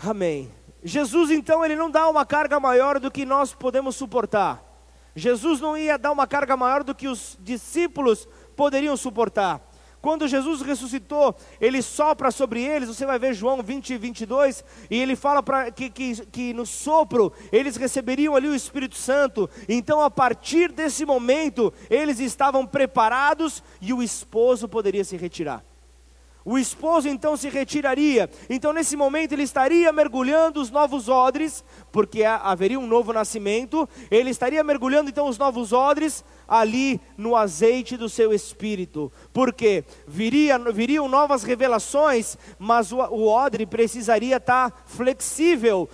Amém. 0.00 0.48
Jesus 0.84 1.32
então 1.32 1.64
ele 1.64 1.74
não 1.74 1.90
dá 1.90 2.08
uma 2.08 2.24
carga 2.24 2.60
maior 2.60 3.00
do 3.00 3.10
que 3.10 3.26
nós 3.26 3.52
podemos 3.52 3.96
suportar. 3.96 4.62
Jesus 5.16 5.60
não 5.60 5.76
ia 5.76 5.98
dar 5.98 6.12
uma 6.12 6.26
carga 6.28 6.56
maior 6.56 6.84
do 6.84 6.94
que 6.94 7.08
os 7.08 7.36
discípulos 7.40 8.28
poderiam 8.54 8.96
suportar. 8.96 9.71
Quando 10.02 10.26
Jesus 10.26 10.62
ressuscitou, 10.62 11.32
ele 11.60 11.80
sopra 11.80 12.32
sobre 12.32 12.60
eles, 12.60 12.88
você 12.88 13.06
vai 13.06 13.20
ver 13.20 13.32
João 13.32 13.62
20 13.62 13.90
e 13.90 13.96
22, 13.96 14.64
e 14.90 15.00
ele 15.00 15.14
fala 15.14 15.40
que, 15.70 15.88
que, 15.88 16.26
que 16.26 16.52
no 16.52 16.66
sopro 16.66 17.32
eles 17.52 17.76
receberiam 17.76 18.34
ali 18.34 18.48
o 18.48 18.54
Espírito 18.54 18.96
Santo. 18.96 19.48
Então, 19.68 20.00
a 20.00 20.10
partir 20.10 20.72
desse 20.72 21.06
momento, 21.06 21.72
eles 21.88 22.18
estavam 22.18 22.66
preparados 22.66 23.62
e 23.80 23.92
o 23.92 24.02
esposo 24.02 24.68
poderia 24.68 25.04
se 25.04 25.16
retirar. 25.16 25.64
O 26.44 26.58
esposo 26.58 27.08
então 27.08 27.36
se 27.36 27.48
retiraria. 27.48 28.28
Então, 28.50 28.72
nesse 28.72 28.96
momento, 28.96 29.32
ele 29.32 29.44
estaria 29.44 29.92
mergulhando 29.92 30.60
os 30.60 30.70
novos 30.70 31.08
odres, 31.08 31.64
porque 31.92 32.24
haveria 32.24 32.80
um 32.80 32.86
novo 32.88 33.12
nascimento. 33.12 33.88
Ele 34.10 34.30
estaria 34.30 34.64
mergulhando 34.64 35.08
então 35.08 35.28
os 35.28 35.38
novos 35.38 35.72
odres 35.72 36.24
ali 36.46 37.00
no 37.16 37.36
azeite 37.36 37.96
do 37.96 38.08
seu 38.08 38.32
espírito. 38.32 39.12
Porque 39.32 39.84
viria, 40.06 40.58
viriam 40.72 41.08
novas 41.08 41.42
revelações, 41.42 42.36
mas 42.58 42.92
o, 42.92 42.98
o 42.98 43.28
odre 43.28 43.66
precisaria 43.66 44.36
estar 44.36 44.84
flexível. 44.86 45.88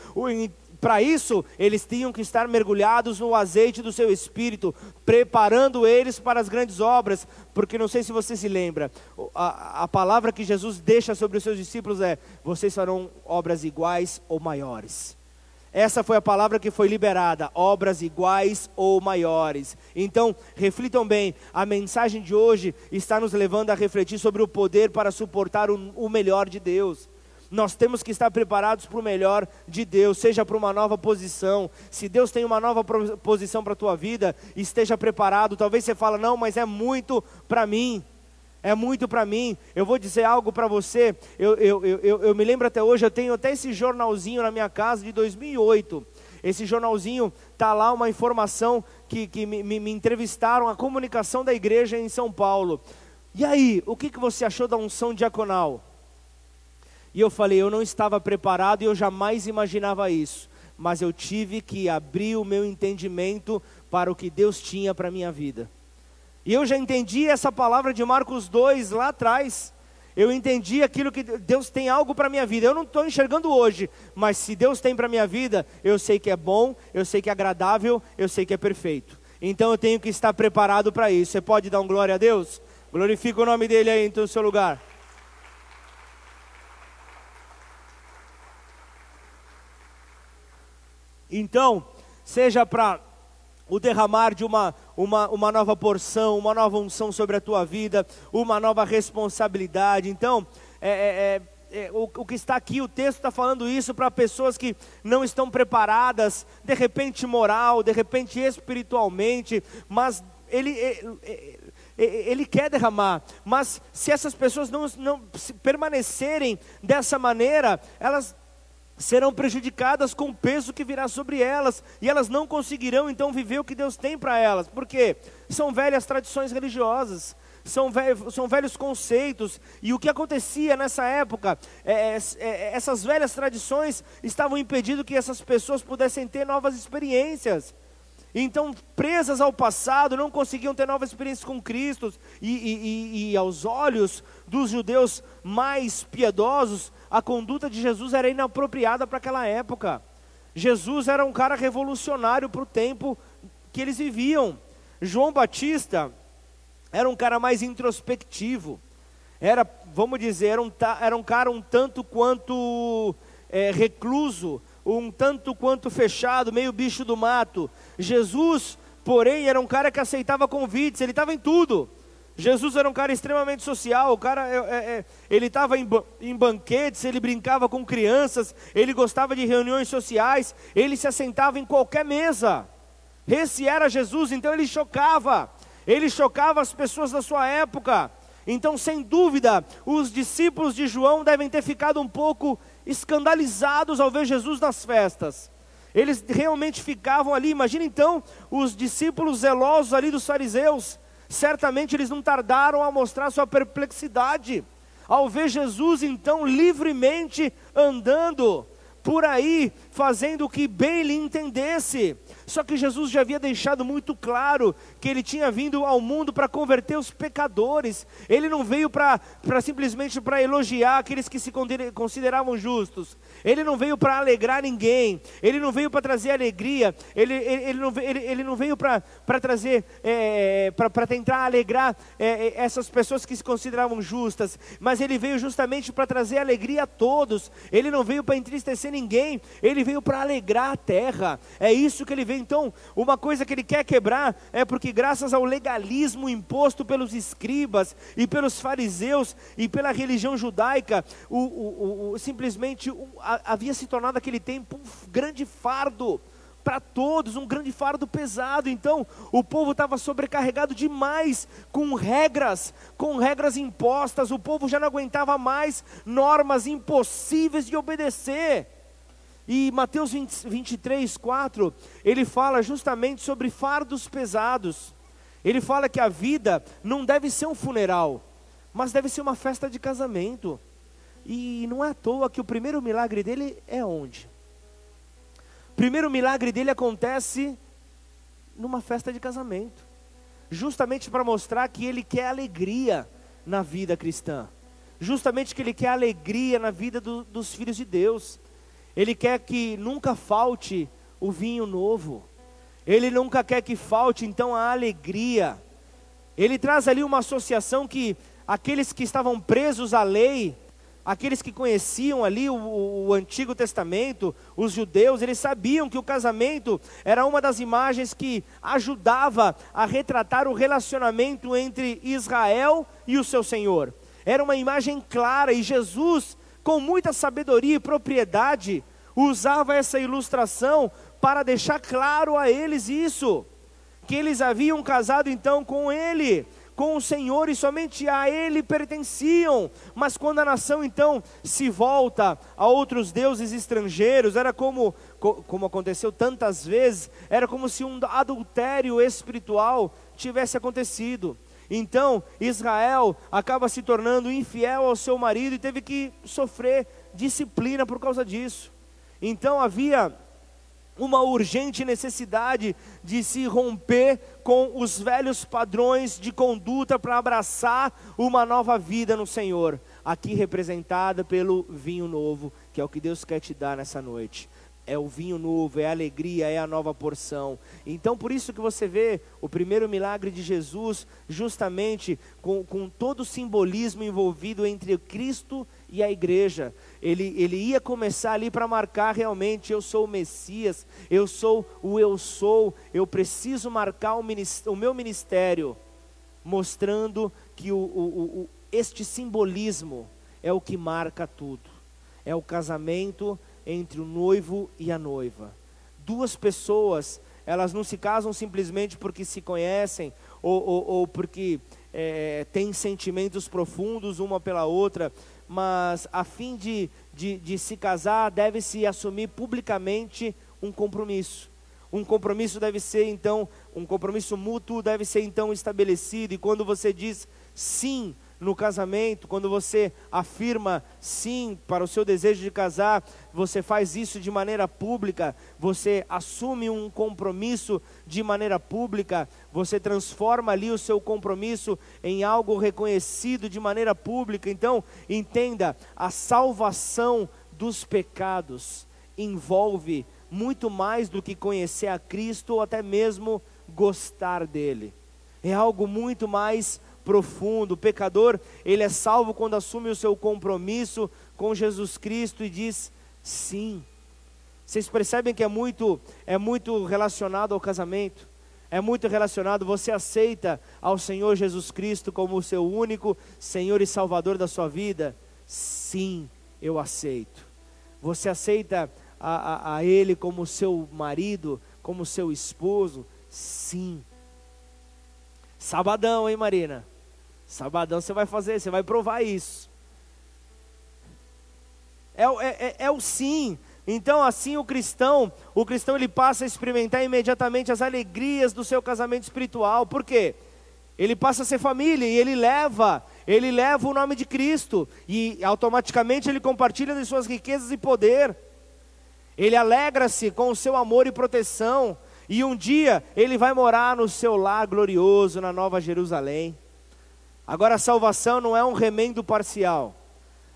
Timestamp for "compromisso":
420.73-421.51, 422.05-422.59, 423.85-424.37, 436.89-437.83, 441.01-441.79, 460.15-461.11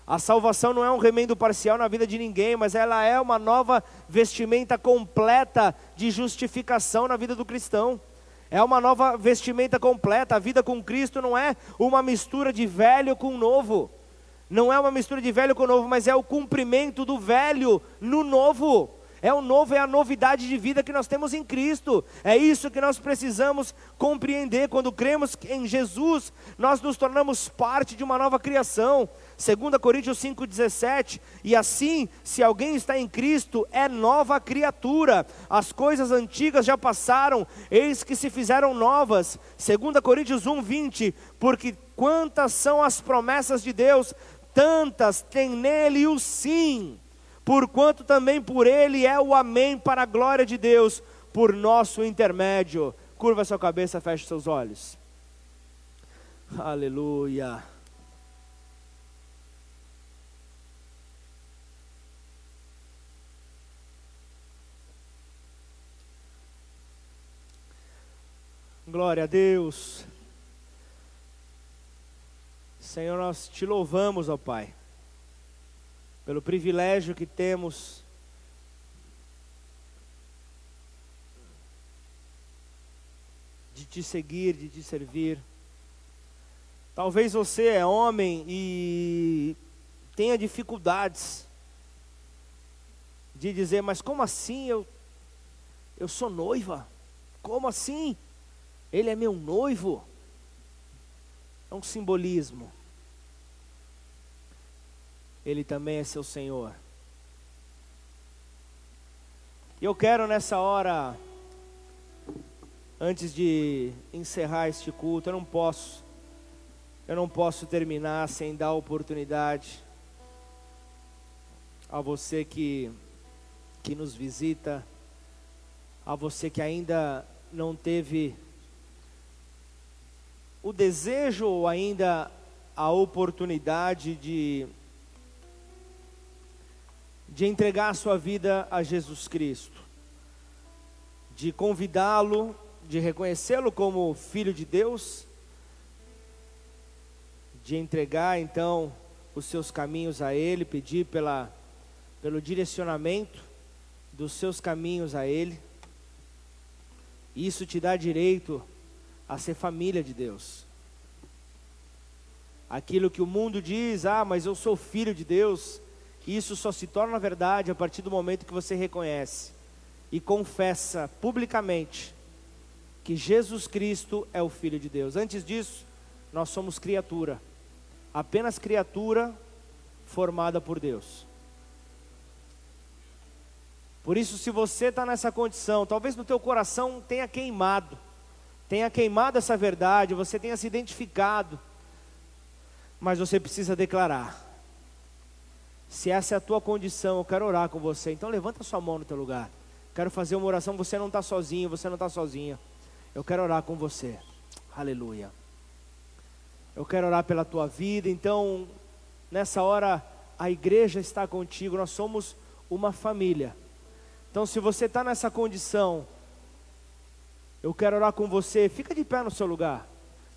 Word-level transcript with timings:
A 0.05 0.19
salvação 0.19 0.75
não 0.75 0.85
é 0.85 0.91
um 0.91 0.99
remendo 0.99 1.35
parcial 1.35 1.75
na 1.75 1.87
vida 1.87 2.05
de 2.05 2.19
ninguém, 2.19 2.55
mas 2.55 2.75
ela 2.75 3.03
é 3.03 3.19
uma 3.19 3.39
nova 3.39 3.83
vestimenta 4.07 4.77
completa 4.77 5.73
de 5.95 6.11
justificação 6.11 7.07
na 7.07 7.17
vida 7.17 7.35
do 7.35 7.43
cristão. 7.43 7.99
É 8.51 8.61
uma 8.61 8.79
nova 8.79 9.17
vestimenta 9.17 9.79
completa. 9.79 10.35
A 10.35 10.39
vida 10.39 10.61
com 10.61 10.83
Cristo 10.83 11.19
não 11.19 11.35
é 11.35 11.55
uma 11.79 12.03
mistura 12.03 12.53
de 12.53 12.67
velho 12.67 13.15
com 13.15 13.39
novo. 13.39 13.89
Não 14.47 14.71
é 14.71 14.79
uma 14.79 14.91
mistura 14.91 15.19
de 15.19 15.31
velho 15.31 15.55
com 15.55 15.65
novo, 15.65 15.87
mas 15.87 16.07
é 16.07 16.13
o 16.13 16.21
cumprimento 16.21 17.03
do 17.05 17.17
velho 17.17 17.81
no 17.99 18.23
novo. 18.23 18.91
É 19.23 19.33
o 19.33 19.41
novo, 19.41 19.73
é 19.73 19.79
a 19.79 19.87
novidade 19.87 20.49
de 20.49 20.57
vida 20.57 20.83
que 20.83 20.91
nós 20.91 21.07
temos 21.07 21.33
em 21.33 21.45
Cristo. 21.45 22.03
É 22.25 22.35
isso 22.35 22.69
que 22.69 22.81
nós 22.81 22.99
precisamos 22.99 23.73
compreender. 23.97 24.67
Quando 24.67 24.91
cremos 24.91 25.37
em 25.47 25.65
Jesus, 25.65 26.33
nós 26.57 26.81
nos 26.81 26.97
tornamos 26.97 27.47
parte 27.47 27.95
de 27.95 28.03
uma 28.03 28.17
nova 28.17 28.37
criação. 28.37 29.07
2 29.37 29.77
Coríntios 29.77 30.19
5,17, 30.19 31.21
e 31.41 31.55
assim, 31.55 32.09
se 32.21 32.43
alguém 32.43 32.75
está 32.75 32.97
em 32.99 33.07
Cristo, 33.07 33.65
é 33.71 33.87
nova 33.87 34.41
criatura, 34.41 35.25
as 35.49 35.71
coisas 35.71 36.11
antigas 36.11 36.65
já 36.65 36.77
passaram, 36.77 37.47
eis 37.71 38.03
que 38.03 38.17
se 38.17 38.29
fizeram 38.29 38.73
novas. 38.73 39.39
2 39.57 40.01
Coríntios 40.01 40.43
1,20, 40.45 41.13
porque 41.39 41.77
quantas 41.95 42.51
são 42.51 42.83
as 42.83 42.99
promessas 42.99 43.63
de 43.63 43.71
Deus, 43.71 44.13
tantas 44.53 45.21
tem 45.21 45.49
nele 45.49 46.07
o 46.07 46.19
sim 46.19 46.99
porquanto 47.45 48.03
também 48.03 48.41
por 48.41 48.67
ele 48.67 49.05
é 49.05 49.19
o 49.19 49.33
amém 49.33 49.77
para 49.77 50.03
a 50.03 50.05
glória 50.05 50.45
de 50.45 50.57
Deus, 50.57 51.01
por 51.31 51.53
nosso 51.53 52.03
intermédio. 52.03 52.93
Curva 53.17 53.45
sua 53.45 53.59
cabeça, 53.59 54.01
feche 54.01 54.25
seus 54.25 54.47
olhos. 54.47 54.97
Aleluia. 56.57 57.63
Glória 68.85 69.23
a 69.23 69.27
Deus. 69.27 70.05
Senhor, 72.79 73.17
nós 73.17 73.47
te 73.47 73.65
louvamos, 73.65 74.29
ó 74.29 74.37
Pai 74.37 74.73
pelo 76.25 76.41
privilégio 76.41 77.15
que 77.15 77.25
temos 77.25 78.03
de 83.75 83.85
te 83.85 84.03
seguir, 84.03 84.53
de 84.53 84.69
te 84.69 84.83
servir. 84.83 85.39
Talvez 86.95 87.33
você 87.33 87.69
é 87.69 87.85
homem 87.85 88.45
e 88.47 89.55
tenha 90.15 90.37
dificuldades 90.37 91.47
de 93.35 93.51
dizer, 93.51 93.81
mas 93.81 94.01
como 94.01 94.21
assim 94.21 94.69
eu 94.69 94.87
eu 95.97 96.07
sou 96.07 96.29
noiva? 96.29 96.87
Como 97.41 97.67
assim? 97.67 98.17
Ele 98.91 99.09
é 99.09 99.15
meu 99.15 99.33
noivo? 99.33 100.03
É 101.69 101.75
um 101.75 101.83
simbolismo. 101.83 102.71
Ele 105.45 105.63
também 105.63 105.97
é 105.97 106.03
seu 106.03 106.23
Senhor. 106.23 106.73
E 109.81 109.85
eu 109.85 109.93
quero 109.93 110.27
nessa 110.27 110.59
hora, 110.59 111.17
antes 112.99 113.33
de 113.33 113.91
encerrar 114.13 114.69
este 114.69 114.91
culto, 114.91 115.29
eu 115.29 115.33
não 115.33 115.43
posso, 115.43 116.01
eu 117.05 117.15
não 117.15 117.27
posso 117.27 117.65
terminar 117.65 118.29
sem 118.29 118.55
dar 118.55 118.71
oportunidade 118.71 119.83
a 121.89 121.99
você 121.99 122.45
que, 122.45 122.89
que 123.83 123.93
nos 123.93 124.15
visita, 124.15 124.85
a 126.05 126.15
você 126.15 126.49
que 126.49 126.61
ainda 126.61 127.25
não 127.51 127.75
teve 127.75 128.35
o 130.63 130.71
desejo 130.71 131.45
ou 131.45 131.67
ainda 131.67 132.31
a 132.73 132.89
oportunidade 132.89 134.15
de 134.15 134.65
de 137.33 137.45
entregar 137.45 137.89
a 137.89 137.93
sua 137.95 138.15
vida 138.15 138.67
a 138.69 138.83
Jesus 138.83 139.27
Cristo, 139.27 139.81
de 141.35 141.51
convidá-lo, 141.51 142.55
de 142.87 142.99
reconhecê-lo 142.99 143.71
como 143.71 144.13
filho 144.13 144.53
de 144.53 144.63
Deus, 144.63 145.25
de 147.63 147.75
entregar 147.75 148.39
então 148.39 148.93
os 149.33 149.45
seus 149.45 149.71
caminhos 149.71 150.21
a 150.21 150.35
Ele, 150.35 150.63
pedir 150.63 151.05
pela, 151.05 151.51
pelo 152.21 152.39
direcionamento 152.39 153.43
dos 154.11 154.33
seus 154.33 154.59
caminhos 154.59 155.15
a 155.15 155.25
Ele. 155.25 155.59
Isso 157.35 157.65
te 157.65 157.79
dá 157.79 157.95
direito 157.95 158.61
a 159.27 159.39
ser 159.39 159.55
família 159.55 160.03
de 160.03 160.13
Deus. 160.13 160.67
Aquilo 162.69 163.09
que 163.09 163.23
o 163.23 163.25
mundo 163.25 163.59
diz, 163.59 164.05
ah, 164.05 164.23
mas 164.23 164.45
eu 164.45 164.53
sou 164.53 164.75
filho 164.75 165.15
de 165.15 165.25
Deus, 165.25 165.81
isso 166.25 166.55
só 166.55 166.71
se 166.71 166.87
torna 166.87 167.19
verdade 167.19 167.71
a 167.71 167.75
partir 167.75 168.01
do 168.01 168.11
momento 168.11 168.45
que 168.45 168.53
você 168.53 168.75
reconhece 168.75 169.51
e 170.11 170.19
confessa 170.19 171.09
publicamente 171.19 172.13
que 173.03 173.15
Jesus 173.15 173.67
Cristo 173.67 174.27
é 174.33 174.41
o 174.41 174.49
Filho 174.49 174.79
de 174.79 174.87
Deus. 174.87 175.15
Antes 175.15 175.43
disso, 175.43 175.85
nós 176.31 176.49
somos 176.49 176.79
criatura, 176.79 177.41
apenas 178.13 178.57
criatura 178.57 179.33
formada 180.05 180.61
por 180.61 180.79
Deus. 180.79 181.25
Por 184.03 184.17
isso, 184.17 184.37
se 184.37 184.51
você 184.51 184.85
está 184.85 185.05
nessa 185.05 185.31
condição, 185.31 185.85
talvez 185.85 186.15
no 186.15 186.25
teu 186.25 186.39
coração 186.39 187.01
tenha 187.07 187.27
queimado, 187.27 187.97
tenha 188.67 188.89
queimado 188.89 189.37
essa 189.37 189.55
verdade, 189.55 190.13
você 190.13 190.37
tenha 190.37 190.57
se 190.57 190.67
identificado, 190.67 191.59
mas 192.99 193.19
você 193.19 193.39
precisa 193.39 193.75
declarar. 193.75 194.42
Se 195.93 196.09
essa 196.09 196.33
é 196.33 196.37
a 196.39 196.41
tua 196.41 196.59
condição, 196.59 197.19
eu 197.19 197.23
quero 197.23 197.45
orar 197.45 197.69
com 197.69 197.79
você. 197.79 198.11
Então 198.11 198.27
levanta 198.27 198.63
sua 198.63 198.81
mão 198.81 198.97
no 198.97 199.05
teu 199.05 199.15
lugar. 199.15 199.47
Quero 199.93 200.09
fazer 200.09 200.35
uma 200.35 200.47
oração. 200.47 200.75
Você 200.75 200.97
não 200.97 201.05
está 201.05 201.21
sozinho, 201.21 201.69
você 201.69 201.87
não 201.87 201.93
está 201.93 202.09
sozinha. 202.09 202.59
Eu 203.13 203.23
quero 203.23 203.43
orar 203.43 203.61
com 203.61 203.75
você. 203.75 204.17
Aleluia. 204.75 205.31
Eu 206.75 206.83
quero 206.83 207.05
orar 207.05 207.23
pela 207.23 207.45
tua 207.45 207.67
vida. 207.67 208.09
Então, 208.09 208.67
nessa 209.29 209.61
hora, 209.61 210.03
a 210.37 210.49
igreja 210.49 210.99
está 210.99 211.27
contigo. 211.27 211.77
Nós 211.77 211.91
somos 211.91 212.35
uma 212.71 212.91
família. 212.91 213.55
Então, 214.31 214.47
se 214.47 214.59
você 214.59 214.85
está 214.85 215.03
nessa 215.03 215.29
condição, 215.29 216.07
eu 217.61 217.71
quero 217.71 217.97
orar 217.97 218.13
com 218.13 218.27
você. 218.27 218.67
Fica 218.67 218.95
de 218.95 219.05
pé 219.05 219.21
no 219.21 219.29
seu 219.29 219.45
lugar. 219.45 219.87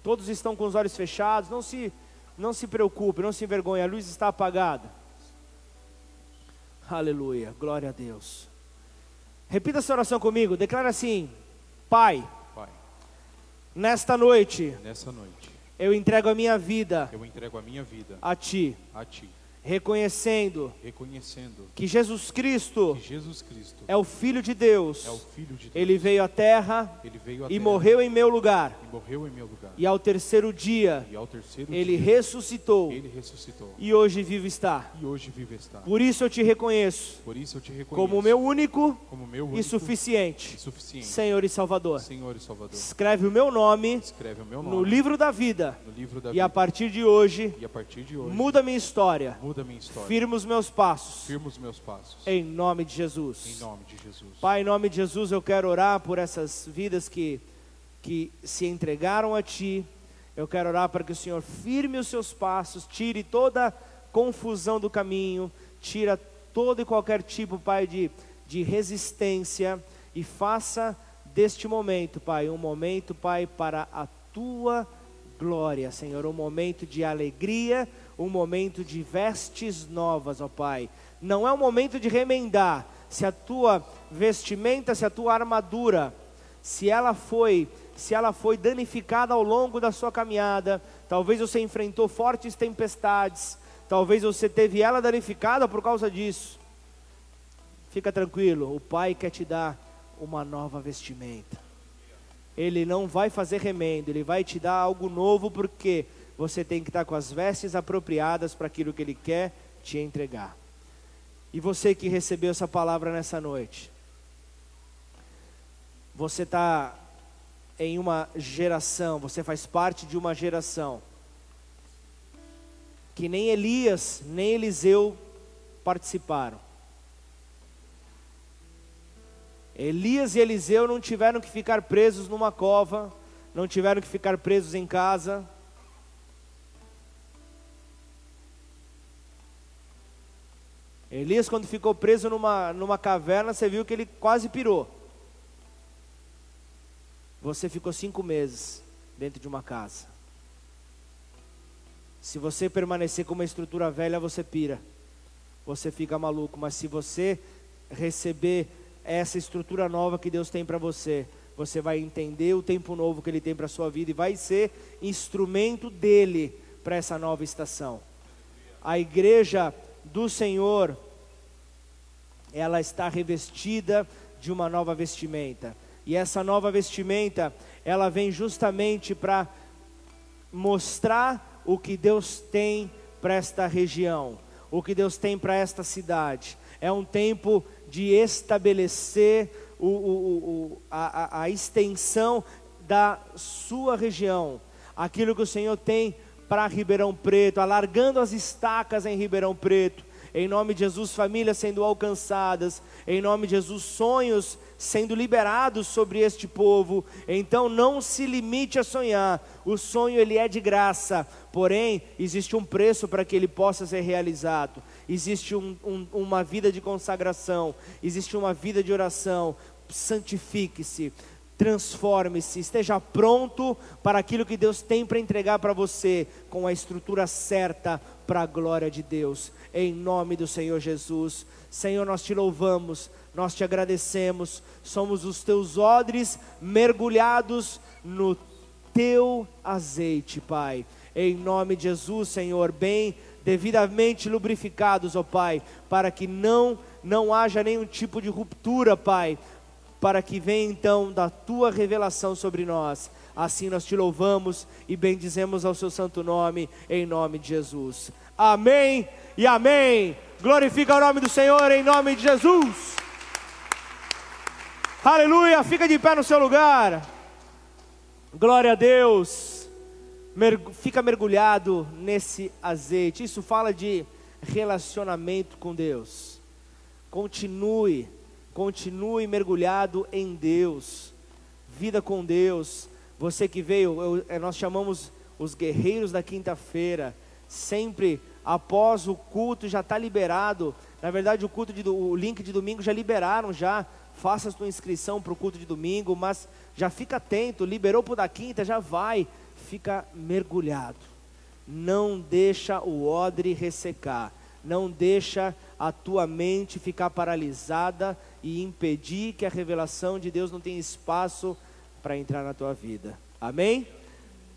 Todos 0.02 0.28
estão 0.28 0.54
com 0.54 0.66
os 0.66 0.74
olhos 0.74 0.94
fechados. 0.94 1.48
Não 1.48 1.62
se, 1.62 1.90
não 2.36 2.52
se 2.52 2.66
preocupe, 2.66 3.22
não 3.22 3.32
se 3.32 3.44
envergonhe. 3.44 3.82
A 3.82 3.86
luz 3.86 4.06
está 4.06 4.28
apagada. 4.28 5.05
Aleluia. 6.88 7.54
Glória 7.58 7.88
a 7.88 7.92
Deus. 7.92 8.48
Repita 9.48 9.78
essa 9.78 9.92
oração 9.92 10.18
comigo. 10.18 10.56
Declara 10.56 10.88
assim: 10.88 11.30
Pai, 11.88 12.26
Pai, 12.54 12.68
nesta 13.74 14.16
noite 14.16 14.76
noite 15.12 15.50
eu 15.78 15.92
entrego 15.92 16.28
a 16.28 16.34
minha 16.34 16.56
vida 16.56 17.08
eu 17.12 17.24
entrego 17.24 17.58
a 17.58 17.62
minha 17.62 17.82
vida 17.82 18.18
a 18.20 18.34
Ti, 18.34 18.76
a 18.94 19.04
Ti, 19.04 19.28
reconhecendo 19.66 20.72
reconhecendo 20.82 21.68
que 21.74 21.86
Jesus 21.86 22.30
Cristo 22.30 22.96
que 23.00 23.08
Jesus 23.08 23.42
Cristo 23.42 23.84
é 23.88 23.96
o 23.96 24.04
Filho 24.04 24.40
de 24.40 24.54
Deus. 24.54 25.06
é 25.06 25.10
Filho 25.18 25.56
de 25.56 25.64
Deus. 25.70 25.72
Ele 25.74 25.98
veio 25.98 26.22
à 26.22 26.28
terra 26.28 27.00
veio 27.18 27.44
à 27.44 27.46
e 27.46 27.50
terra 27.50 27.62
morreu 27.62 28.00
em 28.00 28.08
meu 28.08 28.28
lugar. 28.28 28.78
e 28.88 28.92
morreu 28.92 29.26
em 29.26 29.30
meu 29.30 29.46
lugar. 29.46 29.72
E 29.76 29.84
ao 29.86 29.98
terceiro 29.98 30.52
dia 30.52 31.06
E 31.10 31.16
ao 31.16 31.26
terceiro 31.26 31.74
ele 31.74 31.96
dia 31.96 32.04
ressuscitou 32.16 32.92
ele 32.92 33.08
ressuscitou 33.08 33.74
e 33.78 33.92
hoje 33.92 34.22
vivo 34.22 34.46
está. 34.46 34.90
e 35.00 35.04
hoje 35.04 35.32
vive 35.34 35.54
está. 35.56 35.78
Por 35.80 36.00
isso 36.00 36.24
eu 36.24 36.30
te 36.30 36.42
reconheço 36.42 37.20
Por 37.24 37.36
isso 37.36 37.56
eu 37.56 37.60
te 37.60 37.72
reconheço 37.72 38.08
como 38.08 38.22
meu 38.22 38.38
único 38.40 38.96
como 39.10 39.26
meu 39.26 39.46
e 39.46 39.48
único 39.48 39.68
suficiente 39.68 40.54
e 40.54 40.58
suficiente 40.60 41.06
Senhor 41.06 41.42
e 41.44 41.48
Salvador. 41.48 42.00
Senhor 42.00 42.36
e 42.36 42.40
Salvador. 42.40 42.74
Escreve 42.74 43.26
o 43.26 43.30
meu 43.30 43.50
nome 43.50 44.00
o 44.42 44.44
meu 44.46 44.62
no 44.62 44.70
nome 44.70 44.88
livro 44.88 45.16
da 45.18 45.30
vida 45.30 45.78
no 45.86 45.92
livro 45.92 46.20
da 46.20 46.28
e 46.32 46.40
a 46.40 46.44
vida. 46.46 46.48
partir 46.54 46.90
de 46.90 47.04
hoje 47.04 47.54
E 47.60 47.64
a 47.64 47.68
partir 47.68 48.02
de 48.04 48.16
hoje 48.16 48.34
muda 48.34 48.62
minha 48.62 48.76
história. 48.76 49.36
muda 49.42 49.55
minha 49.64 49.78
história. 49.78 50.06
Firma 50.08 50.36
os 50.36 50.44
meus 50.44 50.68
passos 50.70 51.24
Firma 51.26 51.48
os 51.48 51.58
meus 51.58 51.78
passos. 51.78 52.16
em 52.26 52.42
nome 52.44 52.84
de 52.84 52.92
Em 52.94 52.96
Jesus. 52.96 53.58
nome 53.60 53.84
de 53.84 53.96
Jesus. 54.02 54.32
Pai, 54.40 54.60
em 54.60 54.64
nome 54.64 54.88
de 54.88 54.96
Jesus, 54.96 55.32
eu 55.32 55.40
quero 55.42 55.68
orar 55.68 56.00
por 56.00 56.18
essas 56.18 56.68
vidas 56.70 57.08
que, 57.08 57.40
que 58.02 58.32
se 58.44 58.66
entregaram 58.66 59.34
a 59.34 59.42
Ti. 59.42 59.84
Eu 60.36 60.46
quero 60.46 60.68
orar 60.68 60.88
para 60.88 61.02
que 61.02 61.12
o 61.12 61.16
Senhor 61.16 61.40
firme 61.42 61.98
os 61.98 62.08
seus 62.08 62.32
passos, 62.32 62.86
tire 62.86 63.22
toda 63.22 63.72
confusão 64.12 64.78
do 64.80 64.88
caminho, 64.90 65.50
tira 65.80 66.16
todo 66.52 66.80
e 66.80 66.84
qualquer 66.84 67.22
tipo, 67.22 67.58
Pai, 67.58 67.86
de, 67.86 68.10
de 68.46 68.62
resistência 68.62 69.82
e 70.14 70.22
faça 70.24 70.96
deste 71.34 71.68
momento, 71.68 72.18
Pai, 72.20 72.48
um 72.48 72.56
momento, 72.56 73.14
Pai, 73.14 73.46
para 73.46 73.86
a 73.92 74.06
Tua 74.32 74.86
glória, 75.38 75.90
Senhor, 75.90 76.24
um 76.24 76.32
momento 76.32 76.86
de 76.86 77.04
alegria, 77.04 77.86
um 78.18 78.28
momento 78.28 78.82
de 78.84 79.02
vestes 79.02 79.88
novas, 79.88 80.40
ó 80.40 80.48
Pai. 80.48 80.88
Não 81.20 81.46
é 81.46 81.52
um 81.52 81.56
momento 81.56 82.00
de 82.00 82.08
remendar, 82.08 82.86
se 83.08 83.24
a 83.24 83.32
tua 83.32 83.84
vestimenta, 84.10 84.94
se 84.94 85.04
a 85.04 85.10
tua 85.10 85.34
armadura, 85.34 86.14
se 86.62 86.90
ela 86.90 87.14
foi, 87.14 87.68
se 87.94 88.14
ela 88.14 88.32
foi 88.32 88.56
danificada 88.56 89.34
ao 89.34 89.42
longo 89.42 89.80
da 89.80 89.92
sua 89.92 90.10
caminhada, 90.10 90.82
talvez 91.08 91.40
você 91.40 91.60
enfrentou 91.60 92.08
fortes 92.08 92.54
tempestades, 92.54 93.58
talvez 93.88 94.22
você 94.22 94.48
teve 94.48 94.82
ela 94.82 95.00
danificada 95.00 95.68
por 95.68 95.82
causa 95.82 96.10
disso. 96.10 96.58
Fica 97.90 98.10
tranquilo, 98.10 98.74
o 98.74 98.80
Pai 98.80 99.14
quer 99.14 99.30
te 99.30 99.44
dar 99.44 99.78
uma 100.20 100.44
nova 100.44 100.80
vestimenta. 100.80 101.58
Ele 102.56 102.86
não 102.86 103.06
vai 103.06 103.28
fazer 103.30 103.60
remendo, 103.60 104.10
ele 104.10 104.22
vai 104.22 104.42
te 104.42 104.58
dar 104.58 104.72
algo 104.74 105.08
novo 105.08 105.50
porque 105.50 106.06
você 106.36 106.64
tem 106.64 106.82
que 106.82 106.90
estar 106.90 107.04
com 107.04 107.14
as 107.14 107.32
vestes 107.32 107.74
apropriadas 107.74 108.54
para 108.54 108.66
aquilo 108.66 108.92
que 108.92 109.02
ele 109.02 109.14
quer 109.14 109.52
te 109.82 109.98
entregar. 109.98 110.56
E 111.52 111.60
você 111.60 111.94
que 111.94 112.08
recebeu 112.08 112.50
essa 112.50 112.68
palavra 112.68 113.12
nessa 113.12 113.40
noite, 113.40 113.90
você 116.14 116.42
está 116.42 116.94
em 117.78 117.98
uma 117.98 118.28
geração, 118.34 119.18
você 119.18 119.42
faz 119.42 119.66
parte 119.66 120.06
de 120.06 120.16
uma 120.16 120.34
geração 120.34 121.02
que 123.16 123.30
nem 123.30 123.48
Elias, 123.48 124.20
nem 124.26 124.52
Eliseu 124.52 125.16
participaram. 125.82 126.60
Elias 129.74 130.34
e 130.34 130.40
Eliseu 130.40 130.86
não 130.86 131.00
tiveram 131.00 131.40
que 131.40 131.48
ficar 131.48 131.80
presos 131.80 132.28
numa 132.28 132.52
cova, 132.52 133.10
não 133.54 133.66
tiveram 133.66 134.02
que 134.02 134.06
ficar 134.06 134.36
presos 134.36 134.74
em 134.74 134.86
casa. 134.86 135.48
Elias, 141.20 141.48
quando 141.48 141.66
ficou 141.66 141.94
preso 141.94 142.28
numa, 142.28 142.72
numa 142.72 142.98
caverna, 142.98 143.54
você 143.54 143.68
viu 143.68 143.84
que 143.84 143.94
ele 143.94 144.06
quase 144.06 144.48
pirou. 144.48 144.88
Você 147.40 147.68
ficou 147.68 147.92
cinco 147.92 148.22
meses 148.22 148.82
dentro 149.16 149.40
de 149.40 149.48
uma 149.48 149.62
casa. 149.62 150.06
Se 152.20 152.38
você 152.38 152.68
permanecer 152.68 153.24
com 153.24 153.34
uma 153.34 153.44
estrutura 153.44 153.90
velha, 153.90 154.20
você 154.20 154.42
pira. 154.42 154.80
Você 155.64 155.90
fica 155.90 156.18
maluco. 156.18 156.58
Mas 156.58 156.74
se 156.74 156.86
você 156.86 157.38
receber 157.90 158.66
essa 159.04 159.38
estrutura 159.38 159.88
nova 159.88 160.18
que 160.18 160.28
Deus 160.28 160.50
tem 160.50 160.64
para 160.64 160.76
você, 160.76 161.24
você 161.56 161.80
vai 161.80 161.98
entender 161.98 162.54
o 162.54 162.62
tempo 162.62 162.94
novo 162.94 163.22
que 163.22 163.30
Ele 163.30 163.40
tem 163.40 163.54
para 163.54 163.66
a 163.66 163.68
sua 163.68 163.88
vida 163.88 164.10
e 164.10 164.14
vai 164.14 164.36
ser 164.36 164.70
instrumento 165.00 165.88
dele 165.88 166.52
para 166.84 166.96
essa 166.96 167.16
nova 167.16 167.42
estação. 167.42 168.00
A 168.82 168.98
igreja 168.98 169.72
do 170.04 170.28
Senhor, 170.28 170.96
ela 172.56 172.80
está 172.80 173.06
revestida 173.06 174.08
de 174.40 174.50
uma 174.50 174.66
nova 174.66 174.94
vestimenta. 174.94 175.76
E 176.06 176.16
essa 176.16 176.42
nova 176.42 176.70
vestimenta, 176.70 177.54
ela 177.84 178.08
vem 178.08 178.30
justamente 178.30 179.14
para 179.14 179.46
mostrar 180.50 181.62
o 181.66 181.76
que 181.76 181.98
Deus 181.98 182.40
tem 182.40 182.90
para 183.20 183.34
esta 183.34 183.66
região, 183.66 184.38
o 184.70 184.82
que 184.82 184.94
Deus 184.94 185.18
tem 185.18 185.36
para 185.36 185.54
esta 185.54 185.84
cidade. 185.84 186.56
É 186.80 186.90
um 186.90 187.04
tempo 187.04 187.62
de 187.88 188.12
estabelecer 188.14 189.50
o, 189.78 189.88
o, 189.88 190.36
o, 190.38 190.82
a, 190.90 191.42
a 191.42 191.50
extensão 191.50 192.42
da 192.86 193.20
sua 193.34 193.96
região, 193.96 194.60
aquilo 194.96 195.34
que 195.34 195.42
o 195.42 195.46
Senhor 195.46 195.76
tem 195.76 196.16
para 196.48 196.66
Ribeirão 196.66 197.14
Preto, 197.14 197.60
alargando 197.60 198.18
as 198.18 198.32
estacas 198.32 199.04
em 199.04 199.16
Ribeirão 199.16 199.54
Preto. 199.54 200.05
Em 200.36 200.46
nome 200.46 200.74
de 200.74 200.80
Jesus, 200.80 201.14
famílias 201.14 201.56
sendo 201.56 201.82
alcançadas. 201.82 202.82
Em 203.06 203.22
nome 203.22 203.46
de 203.46 203.52
Jesus, 203.52 203.82
sonhos 203.82 204.58
sendo 204.76 205.14
liberados 205.14 205.86
sobre 205.86 206.18
este 206.18 206.46
povo. 206.46 207.02
Então 207.26 207.70
não 207.70 208.02
se 208.02 208.26
limite 208.26 208.78
a 208.78 208.84
sonhar. 208.84 209.42
O 209.64 209.78
sonho 209.78 210.20
ele 210.20 210.36
é 210.36 210.46
de 210.46 210.60
graça, 210.60 211.26
porém 211.50 212.02
existe 212.18 212.54
um 212.54 212.62
preço 212.62 213.08
para 213.08 213.24
que 213.24 213.34
ele 213.34 213.48
possa 213.48 213.86
ser 213.86 214.02
realizado. 214.02 214.82
Existe 215.08 215.54
um, 215.54 215.74
um, 215.82 216.06
uma 216.12 216.44
vida 216.44 216.70
de 216.70 216.82
consagração, 216.82 217.74
existe 218.02 218.36
uma 218.36 218.52
vida 218.52 218.82
de 218.84 218.92
oração. 218.92 219.56
Santifique-se, 219.88 221.12
transforme-se, 221.56 222.60
esteja 222.60 223.00
pronto 223.00 223.76
para 224.02 224.18
aquilo 224.18 224.44
que 224.44 224.56
Deus 224.56 224.82
tem 224.82 225.06
para 225.06 225.18
entregar 225.18 225.58
para 225.58 225.72
você, 225.72 226.26
com 226.50 226.66
a 226.66 226.72
estrutura 226.72 227.26
certa 227.26 228.00
para 228.26 228.42
a 228.42 228.46
glória 228.46 228.90
de 228.90 229.02
Deus, 229.02 229.52
em 229.72 229.92
nome 229.92 230.36
do 230.36 230.46
Senhor 230.46 230.80
Jesus. 230.80 231.46
Senhor, 231.70 232.04
nós 232.04 232.22
te 232.22 232.34
louvamos, 232.34 233.10
nós 233.34 233.54
te 233.54 233.64
agradecemos, 233.64 234.62
somos 234.82 235.24
os 235.24 235.42
teus 235.42 235.78
odres 235.78 236.38
mergulhados 236.60 237.80
no 238.04 238.36
teu 238.92 239.46
azeite, 239.62 240.40
Pai. 240.40 240.84
em 241.14 241.34
nome 241.34 241.76
de 241.76 241.84
Jesus, 241.84 242.28
Senhor, 242.28 242.70
bem 242.72 243.14
devidamente 243.42 244.28
lubrificados, 244.28 245.16
ó 245.16 245.22
Pai, 245.22 245.62
para 245.88 246.10
que 246.10 246.26
não 246.26 246.78
não 247.02 247.32
haja 247.32 247.62
nenhum 247.62 247.86
tipo 247.86 248.20
de 248.20 248.28
ruptura, 248.28 248.96
Pai, 248.96 249.38
para 250.06 250.22
que 250.22 250.38
venha 250.38 250.70
então 250.70 251.10
da 251.10 251.28
tua 251.28 251.68
revelação 251.68 252.36
sobre 252.36 252.64
nós. 252.64 253.10
Assim 253.34 253.68
nós 253.68 253.84
te 253.84 253.96
louvamos 253.96 254.64
e 254.86 254.96
bendizemos 254.96 255.64
ao 255.64 255.74
seu 255.74 255.90
santo 255.90 256.22
nome, 256.22 256.70
em 256.88 257.04
nome 257.04 257.40
de 257.40 257.48
Jesus. 257.48 258.12
Amém 258.38 259.08
e 259.36 259.48
amém. 259.48 260.16
Glorifica 260.40 260.94
o 260.94 261.00
nome 261.00 261.18
do 261.18 261.28
Senhor 261.28 261.72
em 261.72 261.82
nome 261.82 262.14
de 262.14 262.22
Jesus. 262.22 262.94
Aleluia, 265.04 265.64
fica 265.64 265.88
de 265.88 265.98
pé 265.98 266.14
no 266.14 266.22
seu 266.22 266.38
lugar. 266.38 267.04
Glória 268.32 268.70
a 268.70 268.76
Deus. 268.76 269.68
fica 270.74 271.02
mergulhado 271.02 271.84
nesse 271.94 272.52
azeite. 272.62 273.24
Isso 273.24 273.42
fala 273.42 273.74
de 273.74 274.06
relacionamento 274.40 275.56
com 275.56 275.74
Deus. 275.74 276.40
Continue, 277.10 278.08
continue 278.56 279.26
mergulhado 279.26 280.08
em 280.10 280.34
Deus. 280.34 281.12
Vida 281.78 282.00
com 282.00 282.24
Deus. 282.24 282.88
Você 283.18 283.46
que 283.46 283.60
veio, 283.60 284.00
eu, 284.00 284.24
é, 284.30 284.38
nós 284.38 284.56
chamamos 284.56 285.12
os 285.38 285.54
guerreiros 285.54 286.10
da 286.10 286.22
quinta-feira. 286.22 287.14
Sempre 287.46 288.18
após 288.42 289.08
o 289.08 289.14
culto 289.14 289.68
já 289.68 289.80
está 289.80 289.98
liberado. 289.98 290.74
Na 291.02 291.10
verdade, 291.10 291.44
o 291.44 291.50
culto 291.50 291.70
de, 291.70 291.86
o 291.86 292.16
link 292.16 292.42
de 292.42 292.50
domingo 292.50 292.80
já 292.80 292.94
liberaram 292.94 293.52
já 293.52 293.84
faça 294.14 294.50
sua 294.50 294.66
inscrição 294.66 295.20
para 295.20 295.34
o 295.34 295.36
culto 295.36 295.58
de 295.58 295.66
domingo, 295.66 296.16
mas 296.16 296.48
já 296.74 296.88
fica 296.88 297.16
atento, 297.16 297.66
liberou 297.66 298.02
para 298.02 298.12
o 298.14 298.16
da 298.16 298.26
quinta, 298.26 298.64
já 298.64 298.78
vai, 298.78 299.28
fica 299.54 300.08
mergulhado. 300.14 300.96
Não 301.68 302.18
deixa 302.18 302.80
o 302.80 303.06
odre 303.06 303.52
ressecar, 303.52 304.32
não 304.64 304.90
deixa 304.90 305.54
a 305.78 305.92
tua 305.92 306.26
mente 306.26 306.78
ficar 306.78 307.10
paralisada 307.10 308.16
e 308.42 308.62
impedir 308.62 309.34
que 309.34 309.44
a 309.44 309.50
revelação 309.50 310.18
de 310.18 310.30
Deus 310.30 310.50
não 310.50 310.60
tenha 310.60 310.78
espaço 310.78 311.56
para 312.02 312.16
entrar 312.16 312.42
na 312.42 312.54
tua 312.54 312.72
vida. 312.72 313.18
Amém? 313.40 313.86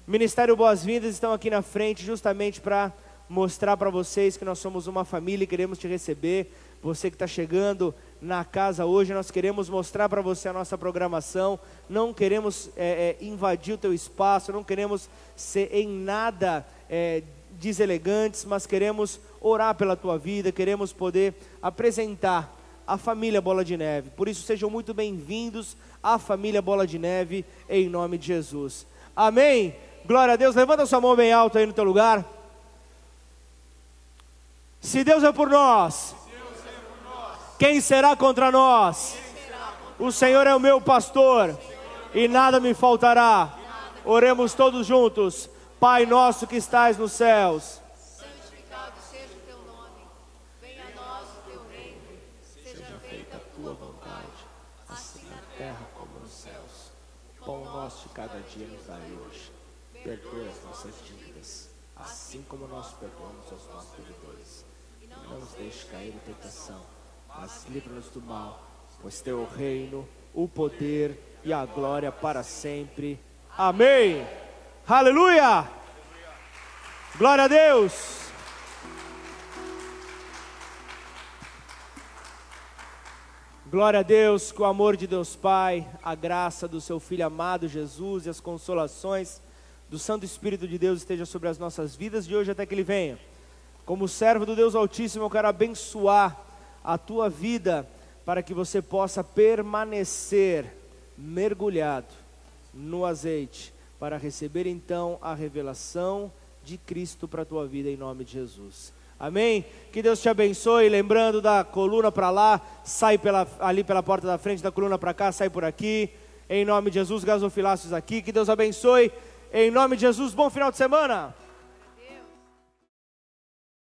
Ministério 0.08 0.56
Boas-Vindas 0.56 1.14
estão 1.14 1.34
aqui 1.34 1.50
na 1.50 1.62
frente 1.62 2.06
justamente 2.06 2.62
para 2.62 2.92
mostrar 3.28 3.78
para 3.78 3.90
vocês 3.90 4.38
que 4.38 4.46
nós 4.46 4.60
somos 4.60 4.88
uma 4.88 5.06
família 5.06 5.44
e 5.44 5.48
queremos 5.48 5.78
te 5.78 5.88
receber. 5.88 6.52
Você 6.82 7.10
que 7.10 7.16
está 7.16 7.28
chegando, 7.28 7.94
na 8.22 8.44
casa 8.44 8.86
hoje. 8.86 9.14
Nós 9.14 9.32
queremos 9.32 9.70
mostrar 9.70 10.10
para 10.10 10.22
você 10.22 10.50
a 10.50 10.54
nossa 10.54 10.78
programação. 10.78 11.60
Não 11.90 12.14
queremos 12.14 12.70
é, 12.76 13.18
é, 13.20 13.24
invadir 13.26 13.74
o 13.74 13.78
teu 13.78 13.94
espaço, 13.94 14.52
não 14.52 14.64
queremos 14.64 15.10
ser 15.36 15.70
em 15.74 15.88
nada 15.88 16.66
é, 16.90 17.24
deselegantes, 17.60 18.46
mas 18.46 18.66
queremos 18.66 19.20
orar 19.42 19.76
pela 19.76 19.96
tua 19.96 20.18
vida, 20.18 20.52
queremos 20.52 20.94
poder 20.94 21.34
apresentar 21.62 22.56
a 22.86 22.98
família 22.98 23.42
Bola 23.42 23.64
de 23.64 23.78
Neve. 23.78 24.10
Por 24.12 24.28
isso, 24.28 24.44
sejam 24.44 24.70
muito 24.70 24.94
bem-vindos 24.94 25.78
à 26.02 26.18
família 26.18 26.62
Bola 26.62 26.88
de 26.88 26.98
Neve, 26.98 27.46
em 27.70 27.88
nome 27.88 28.18
de 28.18 28.28
Jesus. 28.28 28.86
Amém? 29.16 29.76
Glória 30.06 30.34
a 30.34 30.38
Deus. 30.38 30.56
Levanta 30.56 30.86
sua 30.86 31.02
mão 31.02 31.16
bem 31.16 31.32
alta 31.32 31.60
aí 31.60 31.66
no 31.66 31.74
teu 31.74 31.84
lugar. 31.84 32.26
Se 34.82 35.04
Deus 35.04 35.24
é 35.24 35.32
por 35.32 35.50
nós, 35.50 36.16
quem 37.58 37.82
será 37.82 38.16
contra 38.16 38.52
nós? 38.52 39.18
O 40.00 40.12
Senhor 40.12 40.48
é 40.48 40.56
o 40.56 40.60
meu 40.60 40.80
pastor 40.80 41.58
e 42.14 42.28
nada 42.28 42.60
me 42.60 42.74
faltará. 42.74 43.54
Oremos 44.06 44.54
todos 44.54 44.88
juntos. 44.88 45.50
Pai 45.80 46.06
nosso 46.06 46.48
que 46.48 46.56
estás 46.56 46.98
nos 46.98 47.12
céus. 47.12 47.82
Santificado 48.18 48.94
seja 49.12 49.34
o 49.34 49.42
teu 49.46 49.58
nome. 49.58 50.08
Venha 50.62 50.84
a 50.84 50.96
nós 50.96 51.28
o 51.30 51.52
teu 51.52 51.62
reino. 51.70 52.02
Seja 52.64 53.00
feita 53.10 53.38
a 53.38 53.40
tua 53.56 53.74
vontade, 53.74 54.46
assim 54.90 55.26
na 55.30 55.58
terra 55.58 55.86
como 55.94 56.20
nos 56.22 56.32
céus. 56.32 56.92
Pão 57.46 57.66
nosso 57.66 57.99
cada 58.14 58.40
dia 58.40 58.68
nos 58.68 58.86
dai 58.86 59.12
hoje. 59.12 59.52
Perdoa 60.04 60.48
as 60.48 60.64
nossas 60.64 60.96
dívidas, 61.06 61.70
assim 61.96 62.42
como 62.44 62.68
nós 62.68 62.94
perdoamos 62.94 63.52
aos 63.52 63.68
nossos 63.68 63.92
devedores. 63.98 64.66
E 65.02 65.08
não 65.08 65.40
nos 65.40 65.52
deixe 65.54 65.86
cair 65.88 66.14
em 66.14 66.20
tentação 66.20 66.82
mas 67.38 67.66
livra-nos 67.70 68.08
do 68.10 68.22
mal, 68.22 68.62
pois 69.02 69.22
teu 69.22 69.48
reino, 69.56 70.08
o 70.34 70.48
poder 70.48 71.18
e 71.44 71.54
a 71.54 71.66
glória 71.66 72.12
para 72.12 72.44
sempre. 72.44 73.20
Amém. 73.58 74.28
Aleluia. 74.88 75.68
Glória 77.18 77.46
a 77.46 77.48
Deus. 77.48 78.29
Glória 83.70 84.00
a 84.00 84.04
Deus, 84.04 84.52
que 84.52 84.64
o 84.64 84.66
amor 84.66 84.98
de 84.98 85.06
Deus 85.06 85.36
Pai, 85.36 85.88
a 86.02 86.16
graça 86.16 86.68
do 86.68 86.82
seu 86.82 87.00
Filho 87.00 87.28
amado 87.28 87.68
Jesus 87.68 88.26
e 88.26 88.30
as 88.30 88.40
consolações 88.40 89.40
do 89.88 90.00
Santo 90.00 90.26
Espírito 90.26 90.68
de 90.68 90.80
Deus 90.80 90.98
esteja 90.98 91.24
sobre 91.24 91.50
as 91.50 91.60
nossas 91.60 91.96
vidas 91.96 92.26
de 92.26 92.36
hoje 92.36 92.50
até 92.50 92.66
que 92.66 92.74
Ele 92.74 92.82
venha. 92.82 93.20
Como 93.86 94.08
servo 94.08 94.44
do 94.44 94.56
Deus 94.56 94.74
Altíssimo, 94.74 95.26
eu 95.26 95.30
quero 95.30 95.48
abençoar 95.48 96.36
a 96.84 96.98
tua 96.98 97.30
vida 97.30 97.88
para 98.26 98.42
que 98.42 98.56
você 98.56 98.82
possa 98.82 99.24
permanecer 99.24 100.66
mergulhado 101.16 102.16
no 102.74 103.06
azeite, 103.06 103.72
para 104.00 104.18
receber 104.18 104.66
então 104.66 105.20
a 105.22 105.36
revelação 105.36 106.32
de 106.64 106.76
Cristo 106.76 107.28
para 107.28 107.44
a 107.44 107.46
tua 107.46 107.68
vida 107.68 107.88
em 107.88 107.98
nome 107.98 108.26
de 108.26 108.32
Jesus. 108.32 108.92
Amém? 109.20 109.66
Que 109.92 110.02
Deus 110.02 110.22
te 110.22 110.30
abençoe. 110.30 110.88
Lembrando 110.88 111.42
da 111.42 111.64
coluna 111.64 112.12
para 112.12 112.30
lá, 112.30 112.62
sai 112.84 113.18
pela, 113.18 113.46
ali 113.60 113.84
pela 113.84 114.02
porta 114.02 114.26
da 114.26 114.38
frente, 114.38 114.64
da 114.64 114.72
coluna 114.72 114.98
para 114.98 115.14
cá, 115.14 115.32
sai 115.32 115.50
por 115.50 115.66
aqui. 115.66 116.10
Em 116.50 116.64
nome 116.64 116.90
de 116.90 116.96
Jesus, 116.96 117.24
gasofiláceos 117.24 117.92
aqui. 117.92 118.22
Que 118.22 118.32
Deus 118.32 118.50
abençoe. 118.50 119.12
Em 119.52 119.70
nome 119.70 119.96
de 119.96 120.02
Jesus, 120.04 120.34
bom 120.34 120.50
final 120.50 120.72
de 120.72 120.78
semana. 120.78 121.36